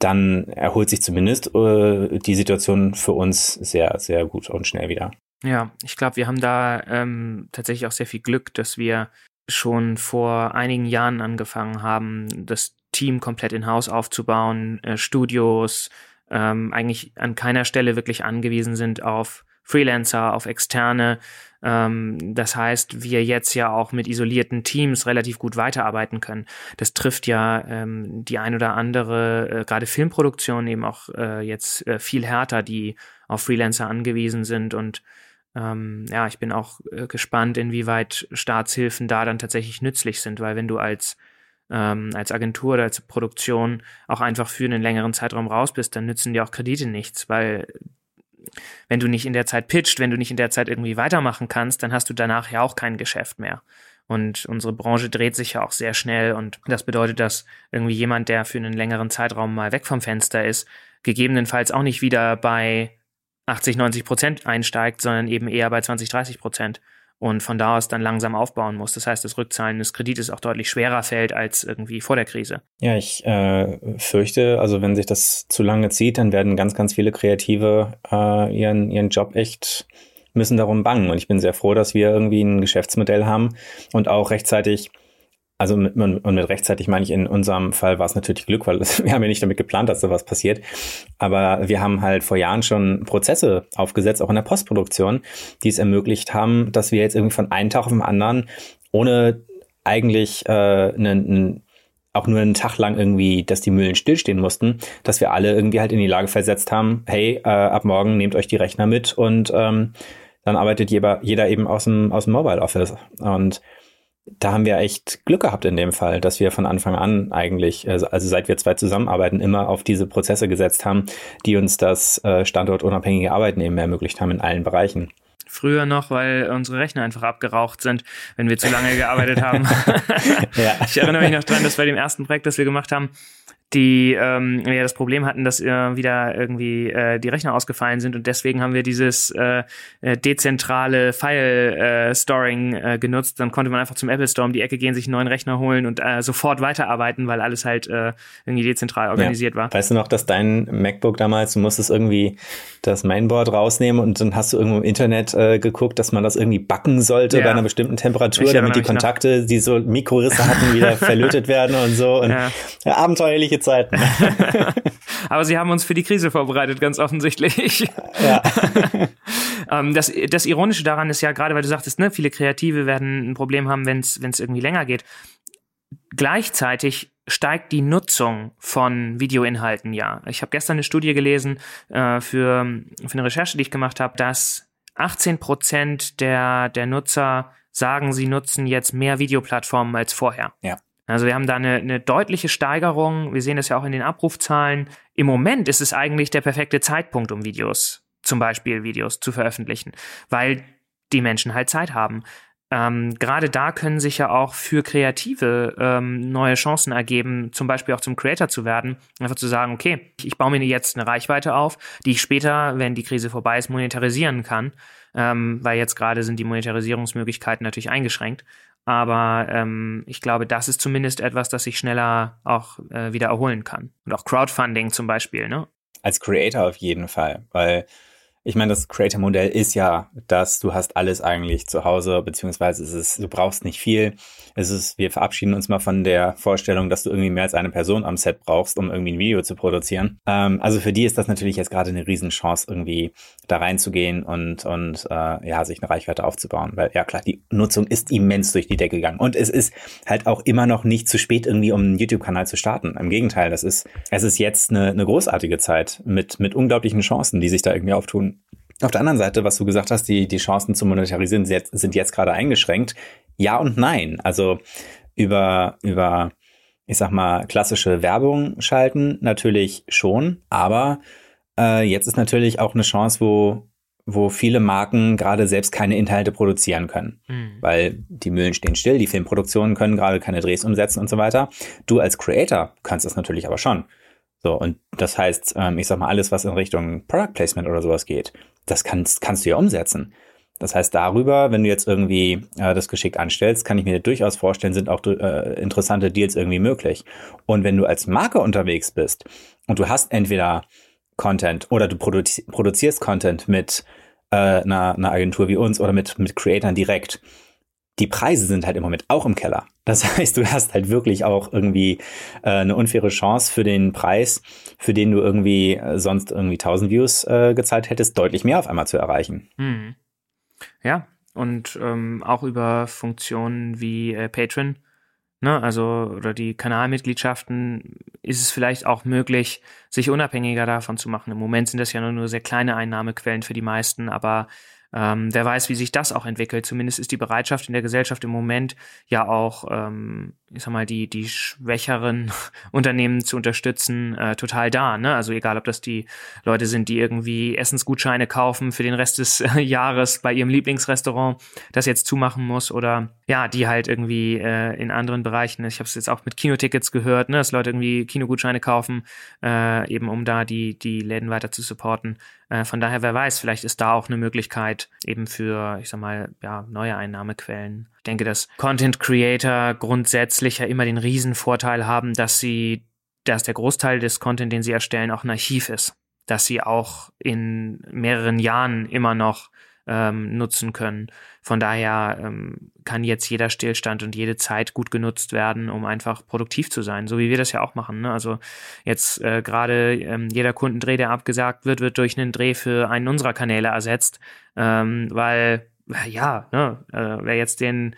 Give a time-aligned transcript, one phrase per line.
[0.00, 5.12] dann erholt sich zumindest äh, die Situation für uns sehr, sehr gut und schnell wieder.
[5.44, 9.10] Ja, ich glaube, wir haben da ähm, tatsächlich auch sehr viel Glück, dass wir
[9.48, 15.90] schon vor einigen Jahren angefangen haben, das Team komplett in-house aufzubauen, äh, Studios,
[16.30, 21.18] ähm, eigentlich an keiner Stelle wirklich angewiesen sind auf Freelancer, auf Externe.
[21.62, 26.46] Ähm, das heißt, wir jetzt ja auch mit isolierten Teams relativ gut weiterarbeiten können.
[26.76, 31.86] Das trifft ja ähm, die ein oder andere, äh, gerade Filmproduktion eben auch äh, jetzt
[31.86, 32.96] äh, viel härter, die
[33.28, 35.02] auf Freelancer angewiesen sind und
[35.56, 40.56] ähm, ja, ich bin auch äh, gespannt, inwieweit Staatshilfen da dann tatsächlich nützlich sind, weil
[40.56, 41.16] wenn du als
[41.70, 46.06] ähm, als Agentur oder als Produktion auch einfach für einen längeren Zeitraum raus bist, dann
[46.06, 47.66] nützen dir auch Kredite nichts, weil
[48.88, 51.48] wenn du nicht in der Zeit pitcht, wenn du nicht in der Zeit irgendwie weitermachen
[51.48, 53.62] kannst, dann hast du danach ja auch kein Geschäft mehr.
[54.06, 58.28] Und unsere Branche dreht sich ja auch sehr schnell und das bedeutet, dass irgendwie jemand,
[58.28, 60.68] der für einen längeren Zeitraum mal weg vom Fenster ist,
[61.02, 62.98] gegebenenfalls auch nicht wieder bei
[63.46, 66.80] 80, 90 Prozent einsteigt, sondern eben eher bei 20, 30 Prozent
[67.24, 68.92] und von da aus dann langsam aufbauen muss.
[68.92, 72.60] Das heißt, das Rückzahlen des Kredites auch deutlich schwerer fällt als irgendwie vor der Krise.
[72.82, 76.92] Ja, ich äh, fürchte, also wenn sich das zu lange zieht, dann werden ganz, ganz
[76.92, 79.86] viele Kreative äh, ihren, ihren Job echt
[80.34, 81.08] müssen darum bangen.
[81.08, 83.56] Und ich bin sehr froh, dass wir irgendwie ein Geschäftsmodell haben
[83.94, 84.90] und auch rechtzeitig
[85.56, 88.80] also mit, und mit rechtzeitig meine ich, in unserem Fall war es natürlich Glück, weil
[89.04, 90.60] wir haben ja nicht damit geplant, dass da was passiert.
[91.18, 95.20] Aber wir haben halt vor Jahren schon Prozesse aufgesetzt, auch in der Postproduktion,
[95.62, 98.48] die es ermöglicht haben, dass wir jetzt irgendwie von einem Tag auf den anderen,
[98.90, 99.42] ohne
[99.84, 101.62] eigentlich äh, einen,
[102.12, 105.80] auch nur einen Tag lang irgendwie, dass die Mühlen stillstehen mussten, dass wir alle irgendwie
[105.80, 109.12] halt in die Lage versetzt haben, hey, äh, ab morgen nehmt euch die Rechner mit
[109.12, 109.92] und ähm,
[110.44, 112.94] dann arbeitet jeder, jeder eben aus dem, aus dem Mobile Office.
[113.18, 113.62] Und
[114.26, 117.88] da haben wir echt Glück gehabt in dem Fall, dass wir von Anfang an eigentlich,
[117.88, 121.06] also, also seit wir zwei zusammenarbeiten, immer auf diese Prozesse gesetzt haben,
[121.44, 125.12] die uns das äh, standortunabhängige Arbeiten eben ermöglicht haben in allen Bereichen.
[125.46, 128.02] Früher noch, weil unsere Rechner einfach abgeraucht sind,
[128.36, 129.64] wenn wir zu lange gearbeitet haben.
[130.56, 130.74] ja.
[130.84, 133.10] Ich erinnere mich noch dran, dass bei dem ersten Projekt, das wir gemacht haben,
[133.74, 138.16] die ähm, ja das Problem hatten, dass äh, wieder irgendwie äh, die Rechner ausgefallen sind
[138.16, 139.64] und deswegen haben wir dieses äh,
[140.00, 143.40] äh dezentrale File-Storing äh, äh, genutzt.
[143.40, 145.58] Dann konnte man einfach zum Apple Store um die Ecke gehen, sich einen neuen Rechner
[145.58, 148.12] holen und äh, sofort weiterarbeiten, weil alles halt äh,
[148.46, 149.62] irgendwie dezentral organisiert ja.
[149.62, 149.72] war.
[149.72, 152.36] Weißt du noch, dass dein MacBook damals, du musstest irgendwie
[152.82, 156.36] das Mainboard rausnehmen und dann hast du irgendwo im Internet äh, geguckt, dass man das
[156.36, 157.44] irgendwie backen sollte ja.
[157.44, 159.46] bei einer bestimmten Temperatur, damit die Kontakte, noch.
[159.46, 162.20] die so Mikrorisse hatten, wieder verlötet werden und so.
[162.20, 162.50] Und ja.
[162.84, 163.96] Ja, abenteuerliche Zeiten.
[165.28, 167.90] Aber sie haben uns für die Krise vorbereitet, ganz offensichtlich.
[168.22, 168.42] Ja.
[169.70, 173.30] ähm, das, das Ironische daran ist ja gerade, weil du sagtest, ne, viele Kreative werden
[173.30, 175.04] ein Problem haben, wenn es irgendwie länger geht.
[176.16, 180.22] Gleichzeitig steigt die Nutzung von Videoinhalten ja.
[180.26, 184.16] Ich habe gestern eine Studie gelesen äh, für, für eine Recherche, die ich gemacht habe,
[184.16, 190.52] dass 18 Prozent der, der Nutzer sagen, sie nutzen jetzt mehr Videoplattformen als vorher.
[190.60, 190.78] Ja.
[191.06, 193.34] Also wir haben da eine, eine deutliche Steigerung.
[193.34, 194.88] Wir sehen das ja auch in den Abrufzahlen.
[195.14, 199.92] Im Moment ist es eigentlich der perfekte Zeitpunkt, um Videos, zum Beispiel Videos zu veröffentlichen,
[200.30, 200.64] weil
[201.12, 202.22] die Menschen halt Zeit haben.
[202.70, 207.94] Ähm, Gerade da können sich ja auch für Kreative ähm, neue Chancen ergeben, zum Beispiel
[207.94, 208.96] auch zum Creator zu werden.
[209.20, 212.94] Einfach zu sagen, okay, ich baue mir jetzt eine Reichweite auf, die ich später, wenn
[212.94, 214.72] die Krise vorbei ist, monetarisieren kann.
[215.14, 218.44] Ähm, weil jetzt gerade sind die Monetarisierungsmöglichkeiten natürlich eingeschränkt.
[218.86, 223.64] Aber ähm, ich glaube, das ist zumindest etwas, das sich schneller auch äh, wieder erholen
[223.64, 223.92] kann.
[224.04, 225.68] Und auch Crowdfunding zum Beispiel, ne?
[226.02, 227.86] Als Creator auf jeden Fall, weil
[228.46, 232.92] ich meine, das Creator-Modell ist ja, dass du hast alles eigentlich zu Hause, beziehungsweise es
[232.92, 234.16] ist, du brauchst nicht viel.
[234.54, 237.70] Es ist, wir verabschieden uns mal von der Vorstellung, dass du irgendwie mehr als eine
[237.70, 240.20] Person am Set brauchst, um irgendwie ein Video zu produzieren.
[240.26, 243.12] Ähm, also für die ist das natürlich jetzt gerade eine Riesenchance, irgendwie
[243.48, 246.72] da reinzugehen und, und äh, ja, sich eine Reichweite aufzubauen.
[246.74, 249.20] Weil ja klar, die Nutzung ist immens durch die Decke gegangen.
[249.20, 249.72] Und es ist
[250.06, 252.94] halt auch immer noch nicht zu spät, irgendwie um einen YouTube-Kanal zu starten.
[253.00, 257.40] Im Gegenteil, das ist, es ist jetzt eine, eine großartige Zeit mit, mit unglaublichen Chancen,
[257.40, 258.33] die sich da irgendwie auftun.
[258.82, 261.78] Auf der anderen Seite, was du gesagt hast, die, die Chancen zu monetarisieren sind jetzt,
[261.78, 262.94] sind jetzt gerade eingeschränkt.
[263.36, 264.20] Ja und nein.
[264.20, 264.58] Also
[265.14, 266.32] über, über,
[266.86, 271.00] ich sag mal, klassische Werbung schalten natürlich schon, aber
[271.58, 273.68] äh, jetzt ist natürlich auch eine Chance, wo,
[274.06, 277.58] wo viele Marken gerade selbst keine Inhalte produzieren können, mhm.
[277.60, 281.48] weil die Mühlen stehen still, die Filmproduktionen können gerade keine Drehs umsetzen und so weiter.
[281.86, 283.84] Du als Creator kannst das natürlich aber schon.
[284.42, 287.80] So, und das heißt, ähm, ich sag mal, alles, was in Richtung Product Placement oder
[287.80, 288.34] sowas geht,
[288.66, 290.12] das kannst, kannst du ja umsetzen.
[290.58, 294.36] Das heißt, darüber, wenn du jetzt irgendwie äh, das geschickt anstellst, kann ich mir durchaus
[294.36, 297.04] vorstellen, sind auch äh, interessante Deals irgendwie möglich.
[297.46, 299.24] Und wenn du als Marke unterwegs bist
[299.66, 300.64] und du hast entweder
[301.16, 303.84] Content oder du produzi produzierst Content mit
[304.30, 307.20] äh, einer, einer Agentur wie uns oder mit, mit Creatern direkt,
[307.98, 309.66] die Preise sind halt im Moment auch im Keller.
[309.84, 311.98] Das heißt, du hast halt wirklich auch irgendwie
[312.42, 314.42] äh, eine unfaire Chance für den Preis,
[314.78, 318.66] für den du irgendwie äh, sonst irgendwie 1000 Views äh, gezahlt hättest, deutlich mehr auf
[318.66, 319.48] einmal zu erreichen.
[319.56, 319.94] Hm.
[320.82, 324.76] Ja, und ähm, auch über Funktionen wie äh, Patreon,
[325.40, 331.32] ne, also oder die Kanalmitgliedschaften, ist es vielleicht auch möglich, sich unabhängiger davon zu machen.
[331.32, 334.48] Im Moment sind das ja nur, nur sehr kleine Einnahmequellen für die meisten, aber
[334.94, 336.64] ähm, wer weiß, wie sich das auch entwickelt.
[336.64, 338.76] Zumindest ist die Bereitschaft in der Gesellschaft im Moment
[339.08, 342.30] ja auch, ähm, ich sag mal, die, die schwächeren
[342.70, 344.96] Unternehmen zu unterstützen, äh, total da.
[344.96, 345.12] Ne?
[345.14, 346.06] Also egal, ob das die
[346.44, 351.42] Leute sind, die irgendwie Essensgutscheine kaufen für den Rest des äh, Jahres bei ihrem Lieblingsrestaurant,
[351.72, 355.88] das jetzt zumachen muss oder ja, die halt irgendwie äh, in anderen Bereichen, ich habe
[355.88, 359.04] es jetzt auch mit Kinotickets gehört, ne, dass Leute irgendwie Kinogutscheine kaufen,
[359.42, 362.18] äh, eben um da die, die Läden weiter zu supporten.
[362.54, 365.98] Äh, von daher, wer weiß, vielleicht ist da auch eine Möglichkeit eben für, ich sag
[365.98, 367.88] mal, ja, neue Einnahmequellen.
[367.96, 372.86] Ich denke, dass Content Creator grundsätzlich ja immer den Riesenvorteil haben, dass sie,
[373.24, 375.96] dass der Großteil des Content, den sie erstellen, auch ein Archiv ist.
[376.26, 379.50] Dass sie auch in mehreren Jahren immer noch
[379.86, 381.08] ähm, nutzen können.
[381.42, 386.26] Von daher ähm, kann jetzt jeder Stillstand und jede Zeit gut genutzt werden, um einfach
[386.26, 388.00] produktiv zu sein, so wie wir das ja auch machen.
[388.00, 388.12] Ne?
[388.12, 388.38] Also
[388.84, 393.08] jetzt äh, gerade ähm, jeder Kundendreh, der abgesagt wird, wird durch einen Dreh für einen
[393.08, 394.20] unserer Kanäle ersetzt,
[394.56, 395.66] ähm, weil
[396.08, 397.94] ja, ne, äh, wer jetzt den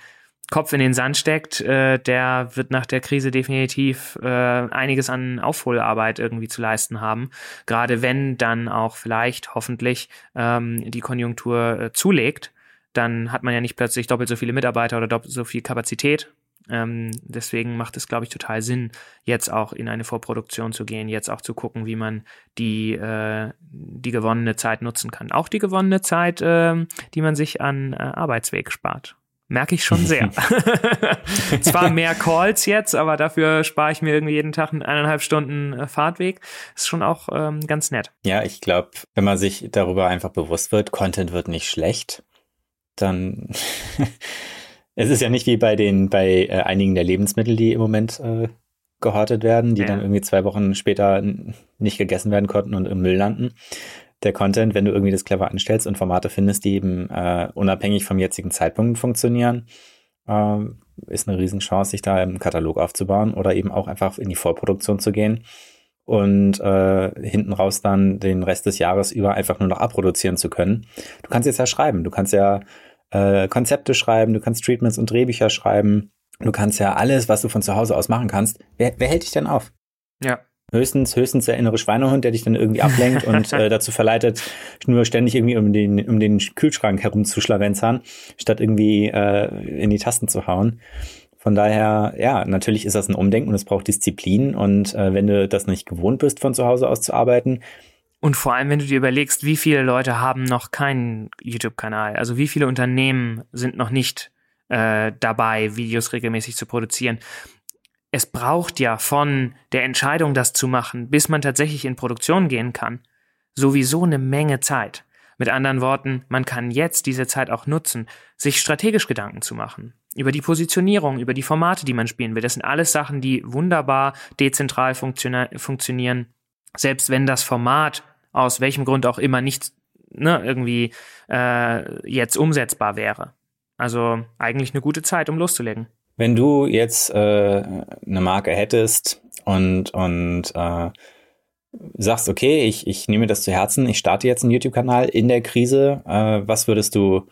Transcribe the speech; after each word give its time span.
Kopf 0.50 0.72
in 0.72 0.78
den 0.78 0.94
Sand 0.94 1.16
steckt, 1.16 1.60
äh, 1.60 1.98
der 1.98 2.50
wird 2.54 2.70
nach 2.70 2.86
der 2.86 3.00
Krise 3.00 3.30
definitiv 3.30 4.16
äh, 4.22 4.26
einiges 4.26 5.10
an 5.10 5.40
Aufholarbeit 5.40 6.18
irgendwie 6.18 6.48
zu 6.48 6.62
leisten 6.62 7.00
haben. 7.00 7.30
Gerade 7.66 8.00
wenn 8.00 8.38
dann 8.38 8.68
auch 8.68 8.96
vielleicht 8.96 9.54
hoffentlich 9.54 10.08
ähm, 10.36 10.88
die 10.90 11.00
Konjunktur 11.00 11.80
äh, 11.80 11.92
zulegt, 11.92 12.52
dann 12.92 13.32
hat 13.32 13.42
man 13.42 13.54
ja 13.54 13.60
nicht 13.60 13.76
plötzlich 13.76 14.06
doppelt 14.06 14.28
so 14.28 14.36
viele 14.36 14.52
Mitarbeiter 14.52 14.96
oder 14.96 15.08
doppelt 15.08 15.32
so 15.32 15.44
viel 15.44 15.62
Kapazität. 15.62 16.32
Ähm, 16.68 17.10
deswegen 17.22 17.76
macht 17.76 17.96
es, 17.96 18.08
glaube 18.08 18.24
ich, 18.24 18.30
total 18.30 18.62
Sinn, 18.62 18.90
jetzt 19.24 19.52
auch 19.52 19.72
in 19.72 19.88
eine 19.88 20.04
Vorproduktion 20.04 20.72
zu 20.72 20.84
gehen, 20.84 21.08
jetzt 21.08 21.30
auch 21.30 21.40
zu 21.40 21.54
gucken, 21.54 21.86
wie 21.86 21.96
man 21.96 22.24
die, 22.58 22.92
äh, 22.94 23.52
die 23.60 24.10
gewonnene 24.10 24.56
Zeit 24.56 24.82
nutzen 24.82 25.10
kann. 25.10 25.30
Auch 25.30 25.48
die 25.48 25.58
gewonnene 25.58 26.00
Zeit, 26.00 26.40
äh, 26.40 26.86
die 27.14 27.22
man 27.22 27.36
sich 27.36 27.60
an 27.60 27.92
äh, 27.92 27.96
Arbeitsweg 27.96 28.72
spart. 28.72 29.16
Merke 29.48 29.74
ich 29.74 29.84
schon 29.84 30.04
sehr. 30.04 30.30
Zwar 31.60 31.90
mehr 31.90 32.14
Calls 32.14 32.66
jetzt, 32.66 32.94
aber 32.94 33.16
dafür 33.16 33.64
spare 33.64 33.92
ich 33.92 34.02
mir 34.02 34.14
irgendwie 34.14 34.34
jeden 34.34 34.52
Tag 34.52 34.72
eineinhalb 34.72 35.22
Stunden 35.22 35.72
äh, 35.72 35.86
Fahrtweg. 35.86 36.40
Ist 36.74 36.88
schon 36.88 37.02
auch 37.02 37.28
ähm, 37.32 37.60
ganz 37.60 37.90
nett. 37.90 38.12
Ja, 38.24 38.42
ich 38.42 38.60
glaube, 38.60 38.90
wenn 39.14 39.24
man 39.24 39.38
sich 39.38 39.68
darüber 39.70 40.06
einfach 40.06 40.30
bewusst 40.30 40.72
wird, 40.72 40.90
Content 40.90 41.32
wird 41.32 41.48
nicht 41.48 41.68
schlecht, 41.68 42.24
dann 42.96 43.48
es 44.94 45.10
ist 45.10 45.22
ja 45.22 45.28
nicht 45.28 45.46
wie 45.46 45.56
bei 45.56 45.76
den 45.76 46.08
bei 46.08 46.46
äh, 46.46 46.62
einigen 46.62 46.94
der 46.94 47.04
Lebensmittel, 47.04 47.56
die 47.56 47.72
im 47.72 47.80
Moment 47.80 48.20
äh, 48.20 48.48
gehortet 49.00 49.42
werden, 49.42 49.74
die 49.74 49.82
ja. 49.82 49.88
dann 49.88 50.00
irgendwie 50.00 50.22
zwei 50.22 50.42
Wochen 50.44 50.74
später 50.74 51.22
nicht 51.78 51.98
gegessen 51.98 52.30
werden 52.30 52.46
konnten 52.46 52.74
und 52.74 52.86
im 52.86 53.02
Müll 53.02 53.16
landen 53.16 53.52
der 54.26 54.32
Content, 54.32 54.74
wenn 54.74 54.84
du 54.84 54.92
irgendwie 54.92 55.12
das 55.12 55.24
clever 55.24 55.50
anstellst 55.50 55.86
und 55.86 55.96
Formate 55.96 56.28
findest, 56.28 56.64
die 56.64 56.74
eben 56.74 57.08
äh, 57.08 57.48
unabhängig 57.54 58.04
vom 58.04 58.18
jetzigen 58.18 58.50
Zeitpunkt 58.50 58.98
funktionieren, 58.98 59.66
äh, 60.26 60.58
ist 61.06 61.28
eine 61.28 61.38
Riesenchance, 61.38 61.92
sich 61.92 62.02
da 62.02 62.22
im 62.22 62.38
Katalog 62.38 62.76
aufzubauen 62.76 63.34
oder 63.34 63.54
eben 63.54 63.70
auch 63.70 63.86
einfach 63.86 64.18
in 64.18 64.28
die 64.28 64.34
Vorproduktion 64.34 64.98
zu 64.98 65.12
gehen 65.12 65.44
und 66.04 66.60
äh, 66.60 67.10
hinten 67.28 67.52
raus 67.52 67.82
dann 67.82 68.18
den 68.18 68.42
Rest 68.42 68.66
des 68.66 68.78
Jahres 68.78 69.12
über 69.12 69.34
einfach 69.34 69.58
nur 69.58 69.68
noch 69.68 69.78
abproduzieren 69.78 70.36
zu 70.36 70.50
können. 70.50 70.86
Du 71.22 71.30
kannst 71.30 71.46
jetzt 71.46 71.58
ja 71.58 71.66
schreiben, 71.66 72.04
du 72.04 72.10
kannst 72.10 72.32
ja 72.32 72.60
äh, 73.10 73.48
Konzepte 73.48 73.94
schreiben, 73.94 74.32
du 74.32 74.40
kannst 74.40 74.64
Treatments 74.64 74.98
und 74.98 75.10
Drehbücher 75.10 75.50
schreiben, 75.50 76.12
du 76.40 76.52
kannst 76.52 76.78
ja 76.80 76.94
alles, 76.94 77.28
was 77.28 77.42
du 77.42 77.48
von 77.48 77.62
zu 77.62 77.76
Hause 77.76 77.96
aus 77.96 78.08
machen 78.08 78.28
kannst. 78.28 78.58
Wer, 78.76 78.94
wer 78.98 79.08
hält 79.08 79.22
dich 79.22 79.32
denn 79.32 79.46
auf? 79.46 79.72
Ja, 80.22 80.40
Höchstens, 80.76 81.16
höchstens 81.16 81.46
der 81.46 81.56
innere 81.56 81.78
Schweinehund, 81.78 82.24
der 82.24 82.30
dich 82.30 82.44
dann 82.44 82.54
irgendwie 82.54 82.82
ablenkt 82.82 83.24
und 83.26 83.52
äh, 83.52 83.68
dazu 83.68 83.90
verleitet, 83.90 84.42
nur 84.86 85.04
ständig 85.04 85.34
irgendwie 85.34 85.56
um 85.56 85.72
den, 85.72 86.08
um 86.08 86.20
den 86.20 86.38
Kühlschrank 86.38 87.02
herumzuschlawenzern, 87.02 88.02
statt 88.36 88.60
irgendwie 88.60 89.06
äh, 89.08 89.82
in 89.82 89.90
die 89.90 89.98
Tasten 89.98 90.28
zu 90.28 90.46
hauen. 90.46 90.80
Von 91.38 91.54
daher, 91.54 92.14
ja, 92.18 92.44
natürlich 92.44 92.86
ist 92.86 92.94
das 92.94 93.08
ein 93.08 93.14
Umdenken 93.14 93.50
und 93.50 93.54
es 93.54 93.64
braucht 93.64 93.86
Disziplin. 93.86 94.54
Und 94.56 94.94
äh, 94.94 95.14
wenn 95.14 95.28
du 95.28 95.46
das 95.46 95.66
nicht 95.66 95.86
gewohnt 95.86 96.18
bist, 96.18 96.40
von 96.40 96.54
zu 96.54 96.66
Hause 96.66 96.88
aus 96.88 97.02
zu 97.02 97.14
arbeiten. 97.14 97.60
Und 98.20 98.36
vor 98.36 98.54
allem, 98.54 98.68
wenn 98.68 98.80
du 98.80 98.84
dir 98.84 98.96
überlegst, 98.96 99.44
wie 99.44 99.56
viele 99.56 99.82
Leute 99.82 100.20
haben 100.20 100.42
noch 100.42 100.72
keinen 100.72 101.30
YouTube-Kanal, 101.40 102.16
also 102.16 102.36
wie 102.36 102.48
viele 102.48 102.66
Unternehmen 102.66 103.44
sind 103.52 103.76
noch 103.76 103.90
nicht 103.90 104.32
äh, 104.70 105.12
dabei, 105.20 105.76
Videos 105.76 106.12
regelmäßig 106.12 106.56
zu 106.56 106.66
produzieren 106.66 107.20
es 108.10 108.26
braucht 108.26 108.80
ja 108.80 108.96
von 108.96 109.54
der 109.72 109.84
Entscheidung, 109.84 110.34
das 110.34 110.52
zu 110.52 110.68
machen, 110.68 111.10
bis 111.10 111.28
man 111.28 111.42
tatsächlich 111.42 111.84
in 111.84 111.96
Produktion 111.96 112.48
gehen 112.48 112.72
kann, 112.72 113.00
sowieso 113.54 114.04
eine 114.04 114.18
Menge 114.18 114.60
Zeit. 114.60 115.04
Mit 115.38 115.50
anderen 115.50 115.82
Worten, 115.82 116.24
man 116.28 116.46
kann 116.46 116.70
jetzt 116.70 117.04
diese 117.04 117.26
Zeit 117.26 117.50
auch 117.50 117.66
nutzen, 117.66 118.08
sich 118.36 118.58
strategisch 118.58 119.06
Gedanken 119.06 119.42
zu 119.42 119.54
machen. 119.54 119.92
Über 120.14 120.32
die 120.32 120.40
Positionierung, 120.40 121.18
über 121.18 121.34
die 121.34 121.42
Formate, 121.42 121.84
die 121.84 121.92
man 121.92 122.06
spielen 122.06 122.34
will. 122.34 122.40
Das 122.40 122.54
sind 122.54 122.64
alles 122.64 122.92
Sachen, 122.92 123.20
die 123.20 123.42
wunderbar 123.44 124.14
dezentral 124.40 124.94
funktionieren. 124.94 126.26
Selbst 126.74 127.10
wenn 127.10 127.26
das 127.26 127.42
Format 127.42 128.02
aus 128.32 128.60
welchem 128.60 128.86
Grund 128.86 129.04
auch 129.04 129.18
immer 129.18 129.42
nicht 129.42 129.72
ne, 130.10 130.42
irgendwie 130.42 130.94
äh, 131.28 132.10
jetzt 132.10 132.36
umsetzbar 132.36 132.96
wäre. 132.96 133.34
Also 133.76 134.24
eigentlich 134.38 134.72
eine 134.72 134.80
gute 134.80 135.02
Zeit, 135.02 135.28
um 135.28 135.36
loszulegen. 135.36 135.86
Wenn 136.16 136.34
du 136.34 136.66
jetzt 136.66 137.10
äh, 137.10 137.14
eine 137.16 138.20
Marke 138.20 138.52
hättest 138.52 139.22
und, 139.44 139.92
und 139.92 140.52
äh, 140.54 140.90
sagst, 141.98 142.28
okay, 142.28 142.64
ich, 142.64 142.86
ich 142.86 143.08
nehme 143.08 143.26
das 143.26 143.42
zu 143.42 143.52
Herzen, 143.52 143.88
ich 143.88 143.98
starte 143.98 144.26
jetzt 144.26 144.42
einen 144.42 144.52
YouTube-Kanal 144.52 145.08
in 145.08 145.28
der 145.28 145.42
Krise, 145.42 146.02
äh, 146.06 146.42
was 146.46 146.68
würdest 146.68 146.94
du 146.94 147.28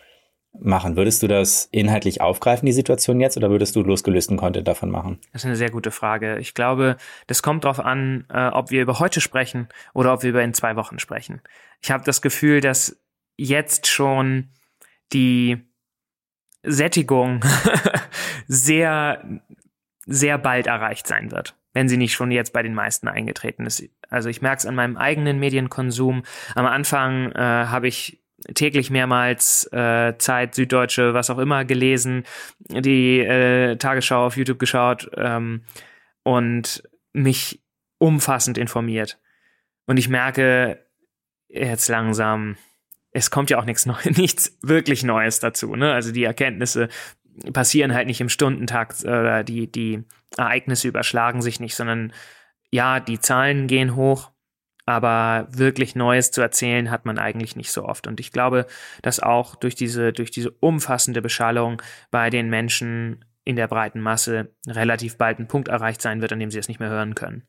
machen? 0.60 0.96
Würdest 0.96 1.22
du 1.22 1.26
das 1.26 1.68
inhaltlich 1.72 2.20
aufgreifen, 2.20 2.66
die 2.66 2.72
Situation 2.72 3.20
jetzt, 3.20 3.36
oder 3.36 3.50
würdest 3.50 3.74
du 3.74 3.82
losgelösten 3.82 4.36
Content 4.36 4.68
davon 4.68 4.90
machen? 4.90 5.18
Das 5.32 5.42
ist 5.42 5.46
eine 5.46 5.56
sehr 5.56 5.70
gute 5.70 5.90
Frage. 5.90 6.38
Ich 6.38 6.54
glaube, 6.54 6.96
das 7.26 7.42
kommt 7.42 7.64
darauf 7.64 7.80
an, 7.80 8.24
äh, 8.32 8.48
ob 8.48 8.70
wir 8.70 8.82
über 8.82 8.98
heute 8.98 9.20
sprechen 9.20 9.68
oder 9.94 10.12
ob 10.12 10.22
wir 10.22 10.30
über 10.30 10.42
in 10.42 10.54
zwei 10.54 10.76
Wochen 10.76 10.98
sprechen. 10.98 11.40
Ich 11.82 11.90
habe 11.90 12.04
das 12.04 12.22
Gefühl, 12.22 12.60
dass 12.60 13.00
jetzt 13.36 13.86
schon 13.86 14.50
die 15.12 15.58
Sättigung 16.64 17.44
sehr, 18.48 19.24
sehr 20.06 20.38
bald 20.38 20.66
erreicht 20.66 21.06
sein 21.06 21.30
wird, 21.30 21.56
wenn 21.72 21.88
sie 21.88 21.96
nicht 21.96 22.12
schon 22.12 22.30
jetzt 22.30 22.52
bei 22.52 22.62
den 22.62 22.74
meisten 22.74 23.08
eingetreten 23.08 23.66
ist. 23.66 23.84
Also 24.10 24.28
ich 24.28 24.42
merke 24.42 24.58
es 24.58 24.66
an 24.66 24.74
meinem 24.74 24.96
eigenen 24.96 25.38
Medienkonsum. 25.38 26.22
Am 26.54 26.66
Anfang 26.66 27.32
äh, 27.32 27.38
habe 27.38 27.88
ich 27.88 28.20
täglich 28.54 28.90
mehrmals 28.90 29.70
äh, 29.72 30.16
Zeit, 30.18 30.54
Süddeutsche, 30.54 31.14
was 31.14 31.30
auch 31.30 31.38
immer 31.38 31.64
gelesen, 31.64 32.24
die 32.58 33.20
äh, 33.20 33.76
Tagesschau 33.76 34.26
auf 34.26 34.36
YouTube 34.36 34.58
geschaut 34.58 35.10
ähm, 35.16 35.62
und 36.22 36.82
mich 37.12 37.62
umfassend 37.98 38.58
informiert. 38.58 39.18
Und 39.86 39.98
ich 39.98 40.08
merke 40.08 40.84
jetzt 41.48 41.88
langsam, 41.88 42.56
es 43.14 43.30
kommt 43.30 43.48
ja 43.48 43.58
auch 43.58 43.64
nichts 43.64 43.86
Neues, 43.86 44.04
nichts 44.18 44.58
wirklich 44.60 45.02
Neues 45.02 45.40
dazu. 45.40 45.74
Ne? 45.74 45.92
Also 45.92 46.12
die 46.12 46.24
Erkenntnisse 46.24 46.88
passieren 47.52 47.94
halt 47.94 48.06
nicht 48.06 48.20
im 48.20 48.28
Stundentakt 48.28 49.02
oder 49.04 49.42
die, 49.42 49.70
die 49.70 50.04
Ereignisse 50.36 50.88
überschlagen 50.88 51.40
sich 51.40 51.60
nicht, 51.60 51.74
sondern 51.74 52.12
ja, 52.70 53.00
die 53.00 53.20
Zahlen 53.20 53.66
gehen 53.66 53.94
hoch, 53.94 54.32
aber 54.84 55.46
wirklich 55.50 55.94
Neues 55.94 56.32
zu 56.32 56.42
erzählen 56.42 56.90
hat 56.90 57.06
man 57.06 57.18
eigentlich 57.18 57.56
nicht 57.56 57.70
so 57.70 57.84
oft. 57.84 58.06
Und 58.06 58.20
ich 58.20 58.32
glaube, 58.32 58.66
dass 59.02 59.20
auch 59.20 59.54
durch 59.54 59.74
diese, 59.74 60.12
durch 60.12 60.30
diese 60.30 60.50
umfassende 60.50 61.22
Beschallung 61.22 61.80
bei 62.10 62.30
den 62.30 62.50
Menschen 62.50 63.24
in 63.44 63.56
der 63.56 63.68
breiten 63.68 64.00
Masse 64.00 64.54
relativ 64.66 65.18
bald 65.18 65.38
ein 65.38 65.48
Punkt 65.48 65.68
erreicht 65.68 66.02
sein 66.02 66.20
wird, 66.20 66.32
an 66.32 66.40
dem 66.40 66.50
sie 66.50 66.58
es 66.58 66.68
nicht 66.68 66.80
mehr 66.80 66.90
hören 66.90 67.14
können. 67.14 67.46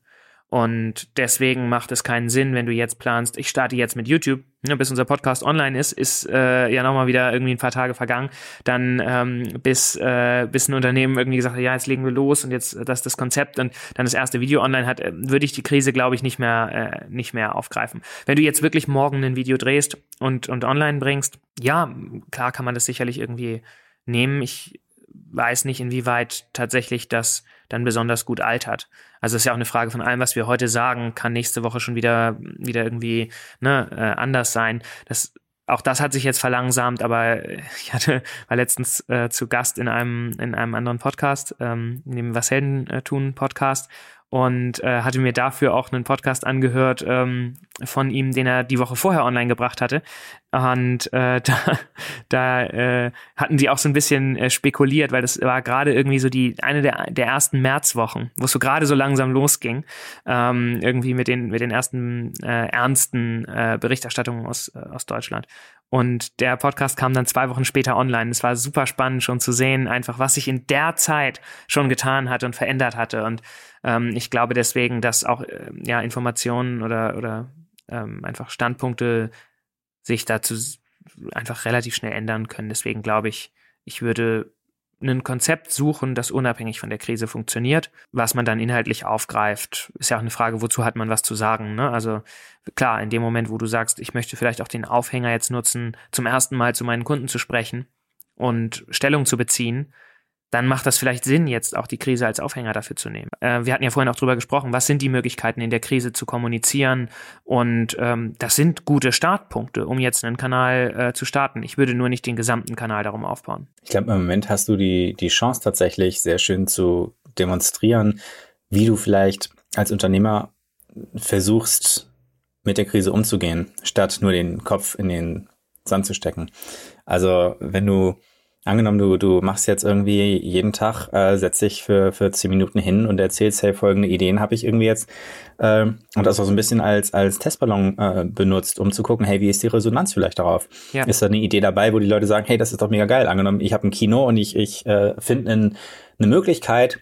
Und 0.48 1.16
deswegen 1.16 1.68
macht 1.68 1.90
es 1.90 2.04
keinen 2.04 2.28
Sinn, 2.28 2.54
wenn 2.54 2.66
du 2.66 2.72
jetzt 2.72 3.00
planst, 3.00 3.36
ich 3.36 3.48
starte 3.48 3.74
jetzt 3.74 3.96
mit 3.96 4.06
YouTube, 4.06 4.44
ne, 4.62 4.76
bis 4.76 4.90
unser 4.90 5.04
Podcast 5.04 5.42
online 5.42 5.76
ist, 5.76 5.90
ist 5.90 6.28
äh, 6.28 6.68
ja 6.68 6.84
nochmal 6.84 7.08
wieder 7.08 7.32
irgendwie 7.32 7.50
ein 7.50 7.58
paar 7.58 7.72
Tage 7.72 7.94
vergangen, 7.94 8.30
dann 8.62 9.02
ähm, 9.04 9.60
bis, 9.60 9.96
äh, 9.96 10.46
bis 10.50 10.68
ein 10.68 10.74
Unternehmen 10.74 11.18
irgendwie 11.18 11.36
gesagt 11.36 11.56
hat, 11.56 11.62
ja, 11.62 11.72
jetzt 11.72 11.88
legen 11.88 12.04
wir 12.04 12.12
los 12.12 12.44
und 12.44 12.52
jetzt 12.52 12.76
das 12.84 13.00
ist 13.00 13.06
das 13.06 13.16
Konzept 13.16 13.58
und 13.58 13.72
dann 13.94 14.06
das 14.06 14.14
erste 14.14 14.40
Video 14.40 14.62
online 14.62 14.86
hat, 14.86 15.00
äh, 15.00 15.12
würde 15.14 15.44
ich 15.44 15.52
die 15.52 15.64
Krise, 15.64 15.92
glaube 15.92 16.14
ich, 16.14 16.22
nicht 16.22 16.38
mehr, 16.38 17.02
äh, 17.02 17.10
nicht 17.12 17.34
mehr 17.34 17.56
aufgreifen. 17.56 18.02
Wenn 18.24 18.36
du 18.36 18.42
jetzt 18.42 18.62
wirklich 18.62 18.86
morgen 18.86 19.24
ein 19.24 19.34
Video 19.34 19.56
drehst 19.56 19.98
und, 20.20 20.48
und 20.48 20.64
online 20.64 21.00
bringst, 21.00 21.40
ja, 21.58 21.92
klar 22.30 22.52
kann 22.52 22.64
man 22.64 22.74
das 22.74 22.84
sicherlich 22.84 23.18
irgendwie 23.18 23.62
nehmen. 24.04 24.42
Ich 24.42 24.80
weiß 25.32 25.64
nicht, 25.64 25.80
inwieweit 25.80 26.46
tatsächlich 26.52 27.08
das 27.08 27.44
dann 27.68 27.82
besonders 27.82 28.24
gut 28.24 28.40
altert. 28.40 28.88
Also 29.20 29.36
ist 29.36 29.44
ja 29.44 29.52
auch 29.52 29.56
eine 29.56 29.64
Frage 29.64 29.90
von 29.90 30.02
allem, 30.02 30.20
was 30.20 30.36
wir 30.36 30.46
heute 30.46 30.68
sagen, 30.68 31.14
kann 31.14 31.32
nächste 31.32 31.62
Woche 31.62 31.80
schon 31.80 31.94
wieder, 31.94 32.36
wieder 32.40 32.84
irgendwie 32.84 33.32
ne, 33.60 33.88
äh, 33.90 34.20
anders 34.20 34.52
sein. 34.52 34.82
Das, 35.06 35.32
auch 35.66 35.80
das 35.80 36.00
hat 36.00 36.12
sich 36.12 36.24
jetzt 36.24 36.38
verlangsamt, 36.38 37.02
aber 37.02 37.48
ich 37.80 37.92
hatte, 37.92 38.22
war 38.48 38.56
letztens 38.56 39.00
äh, 39.08 39.28
zu 39.28 39.48
Gast 39.48 39.78
in 39.78 39.88
einem, 39.88 40.32
in 40.38 40.54
einem 40.54 40.74
anderen 40.74 40.98
Podcast, 40.98 41.54
ähm, 41.60 42.02
in 42.06 42.16
dem 42.16 42.34
Was 42.34 42.50
Helden 42.50 42.86
äh, 42.88 43.02
tun 43.02 43.34
Podcast 43.34 43.90
und 44.28 44.82
äh, 44.82 45.02
hatte 45.02 45.20
mir 45.20 45.32
dafür 45.32 45.72
auch 45.72 45.92
einen 45.92 46.04
Podcast 46.04 46.46
angehört 46.46 47.04
ähm, 47.06 47.54
von 47.84 48.10
ihm, 48.10 48.32
den 48.32 48.46
er 48.46 48.64
die 48.64 48.78
Woche 48.78 48.96
vorher 48.96 49.24
online 49.24 49.46
gebracht 49.46 49.80
hatte. 49.80 50.02
Und 50.50 51.12
äh, 51.12 51.40
da, 51.44 51.78
da 52.28 52.62
äh, 52.64 53.12
hatten 53.36 53.58
sie 53.58 53.68
auch 53.68 53.78
so 53.78 53.88
ein 53.88 53.92
bisschen 53.92 54.36
äh, 54.36 54.50
spekuliert, 54.50 55.12
weil 55.12 55.22
das 55.22 55.40
war 55.40 55.62
gerade 55.62 55.94
irgendwie 55.94 56.18
so 56.18 56.28
die 56.28 56.56
eine 56.60 56.82
der, 56.82 57.06
der 57.08 57.26
ersten 57.26 57.60
Märzwochen, 57.60 58.30
wo 58.36 58.46
es 58.46 58.52
so 58.52 58.58
gerade 58.58 58.86
so 58.86 58.94
langsam 58.94 59.30
losging, 59.30 59.84
ähm, 60.26 60.80
irgendwie 60.82 61.14
mit 61.14 61.28
den 61.28 61.48
mit 61.48 61.60
den 61.60 61.70
ersten 61.70 62.32
äh, 62.42 62.66
ernsten 62.68 63.44
äh, 63.44 63.78
Berichterstattungen 63.80 64.46
aus 64.46 64.72
äh, 64.74 64.78
aus 64.78 65.06
Deutschland. 65.06 65.46
Und 65.88 66.40
der 66.40 66.56
Podcast 66.56 66.96
kam 66.96 67.14
dann 67.14 67.26
zwei 67.26 67.48
Wochen 67.48 67.64
später 67.64 67.96
online. 67.96 68.30
Es 68.30 68.42
war 68.42 68.56
super 68.56 68.86
spannend 68.86 69.22
schon 69.22 69.38
zu 69.38 69.52
sehen, 69.52 69.86
einfach 69.86 70.18
was 70.18 70.34
sich 70.34 70.48
in 70.48 70.66
der 70.66 70.96
Zeit 70.96 71.40
schon 71.68 71.88
getan 71.88 72.28
hat 72.28 72.42
und 72.42 72.56
verändert 72.56 72.96
hatte. 72.96 73.24
Und 73.24 73.40
ähm, 73.84 74.10
ich 74.14 74.30
glaube 74.30 74.54
deswegen, 74.54 75.00
dass 75.00 75.24
auch 75.24 75.42
äh, 75.42 75.70
ja 75.84 76.00
Informationen 76.00 76.82
oder 76.82 77.16
oder 77.16 77.52
ähm, 77.88 78.24
einfach 78.24 78.50
Standpunkte 78.50 79.30
sich 80.02 80.24
dazu 80.24 80.56
einfach 81.32 81.64
relativ 81.64 81.94
schnell 81.94 82.12
ändern 82.12 82.48
können. 82.48 82.68
Deswegen 82.68 83.02
glaube 83.02 83.28
ich, 83.28 83.52
ich 83.84 84.02
würde 84.02 84.52
ein 85.00 85.24
Konzept 85.24 85.72
suchen, 85.72 86.14
das 86.14 86.30
unabhängig 86.30 86.80
von 86.80 86.88
der 86.88 86.98
Krise 86.98 87.26
funktioniert. 87.26 87.90
Was 88.12 88.34
man 88.34 88.44
dann 88.44 88.60
inhaltlich 88.60 89.04
aufgreift, 89.04 89.92
ist 89.98 90.10
ja 90.10 90.16
auch 90.16 90.22
eine 90.22 90.30
Frage, 90.30 90.62
wozu 90.62 90.84
hat 90.84 90.96
man 90.96 91.10
was 91.10 91.22
zu 91.22 91.34
sagen. 91.34 91.74
Ne? 91.74 91.90
Also 91.90 92.22
klar, 92.74 93.02
in 93.02 93.10
dem 93.10 93.22
Moment, 93.22 93.50
wo 93.50 93.58
du 93.58 93.66
sagst, 93.66 93.98
ich 93.98 94.14
möchte 94.14 94.36
vielleicht 94.36 94.62
auch 94.62 94.68
den 94.68 94.84
Aufhänger 94.84 95.30
jetzt 95.30 95.50
nutzen, 95.50 95.96
zum 96.12 96.26
ersten 96.26 96.56
Mal 96.56 96.74
zu 96.74 96.84
meinen 96.84 97.04
Kunden 97.04 97.28
zu 97.28 97.38
sprechen 97.38 97.86
und 98.36 98.86
Stellung 98.88 99.26
zu 99.26 99.36
beziehen, 99.36 99.92
dann 100.50 100.66
macht 100.66 100.86
das 100.86 100.98
vielleicht 100.98 101.24
Sinn, 101.24 101.46
jetzt 101.46 101.76
auch 101.76 101.86
die 101.86 101.98
Krise 101.98 102.26
als 102.26 102.40
Aufhänger 102.40 102.72
dafür 102.72 102.96
zu 102.96 103.10
nehmen. 103.10 103.30
Äh, 103.40 103.64
wir 103.64 103.74
hatten 103.74 103.82
ja 103.82 103.90
vorhin 103.90 104.08
auch 104.08 104.16
drüber 104.16 104.36
gesprochen, 104.36 104.72
was 104.72 104.86
sind 104.86 105.02
die 105.02 105.08
Möglichkeiten 105.08 105.60
in 105.60 105.70
der 105.70 105.80
Krise 105.80 106.12
zu 106.12 106.26
kommunizieren 106.26 107.08
und 107.44 107.96
ähm, 107.98 108.34
das 108.38 108.56
sind 108.56 108.84
gute 108.84 109.12
Startpunkte, 109.12 109.86
um 109.86 109.98
jetzt 109.98 110.24
einen 110.24 110.36
Kanal 110.36 110.94
äh, 110.96 111.12
zu 111.12 111.24
starten. 111.24 111.62
Ich 111.62 111.78
würde 111.78 111.94
nur 111.94 112.08
nicht 112.08 112.26
den 112.26 112.36
gesamten 112.36 112.76
Kanal 112.76 113.02
darum 113.02 113.24
aufbauen. 113.24 113.68
Ich 113.82 113.90
glaube, 113.90 114.12
im 114.12 114.18
Moment 114.18 114.48
hast 114.48 114.68
du 114.68 114.76
die, 114.76 115.14
die 115.14 115.28
Chance 115.28 115.60
tatsächlich 115.62 116.22
sehr 116.22 116.38
schön 116.38 116.66
zu 116.66 117.14
demonstrieren, 117.38 118.20
wie 118.70 118.86
du 118.86 118.96
vielleicht 118.96 119.50
als 119.74 119.92
Unternehmer 119.92 120.52
versuchst, 121.14 122.10
mit 122.62 122.78
der 122.78 122.84
Krise 122.84 123.12
umzugehen, 123.12 123.70
statt 123.82 124.18
nur 124.20 124.32
den 124.32 124.64
Kopf 124.64 124.96
in 124.98 125.08
den 125.08 125.48
Sand 125.84 126.04
zu 126.04 126.14
stecken. 126.14 126.50
Also 127.04 127.56
wenn 127.60 127.86
du 127.86 128.16
Angenommen, 128.66 128.98
du, 128.98 129.16
du 129.16 129.40
machst 129.42 129.68
jetzt 129.68 129.84
irgendwie 129.84 130.36
jeden 130.36 130.72
Tag, 130.72 131.08
äh, 131.12 131.36
setzt 131.36 131.62
dich 131.62 131.84
für, 131.84 132.10
für 132.10 132.32
zehn 132.32 132.50
Minuten 132.50 132.80
hin 132.80 133.06
und 133.06 133.20
erzählst, 133.20 133.62
hey, 133.62 133.72
folgende 133.72 134.08
Ideen 134.08 134.40
habe 134.40 134.56
ich 134.56 134.64
irgendwie 134.64 134.86
jetzt. 134.86 135.08
Äh, 135.58 135.82
und 135.82 136.26
das 136.26 136.40
auch 136.40 136.44
so 136.44 136.50
ein 136.50 136.56
bisschen 136.56 136.80
als, 136.80 137.14
als 137.14 137.38
Testballon 137.38 137.96
äh, 137.96 138.24
benutzt, 138.24 138.80
um 138.80 138.90
zu 138.90 139.04
gucken, 139.04 139.24
hey, 139.24 139.40
wie 139.40 139.48
ist 139.48 139.62
die 139.62 139.68
Resonanz 139.68 140.12
vielleicht 140.12 140.40
darauf? 140.40 140.68
Ja. 140.92 141.04
Ist 141.04 141.22
da 141.22 141.26
eine 141.26 141.36
Idee 141.36 141.60
dabei, 141.60 141.92
wo 141.92 142.00
die 142.00 142.06
Leute 142.06 142.26
sagen, 142.26 142.44
hey, 142.46 142.58
das 142.58 142.72
ist 142.72 142.82
doch 142.82 142.90
mega 142.90 143.06
geil. 143.06 143.28
Angenommen, 143.28 143.60
ich 143.60 143.72
habe 143.72 143.86
ein 143.86 143.92
Kino 143.92 144.26
und 144.26 144.36
ich, 144.36 144.56
ich 144.56 144.84
äh, 144.84 145.14
finde 145.20 145.52
eine 145.52 146.26
Möglichkeit, 146.26 146.98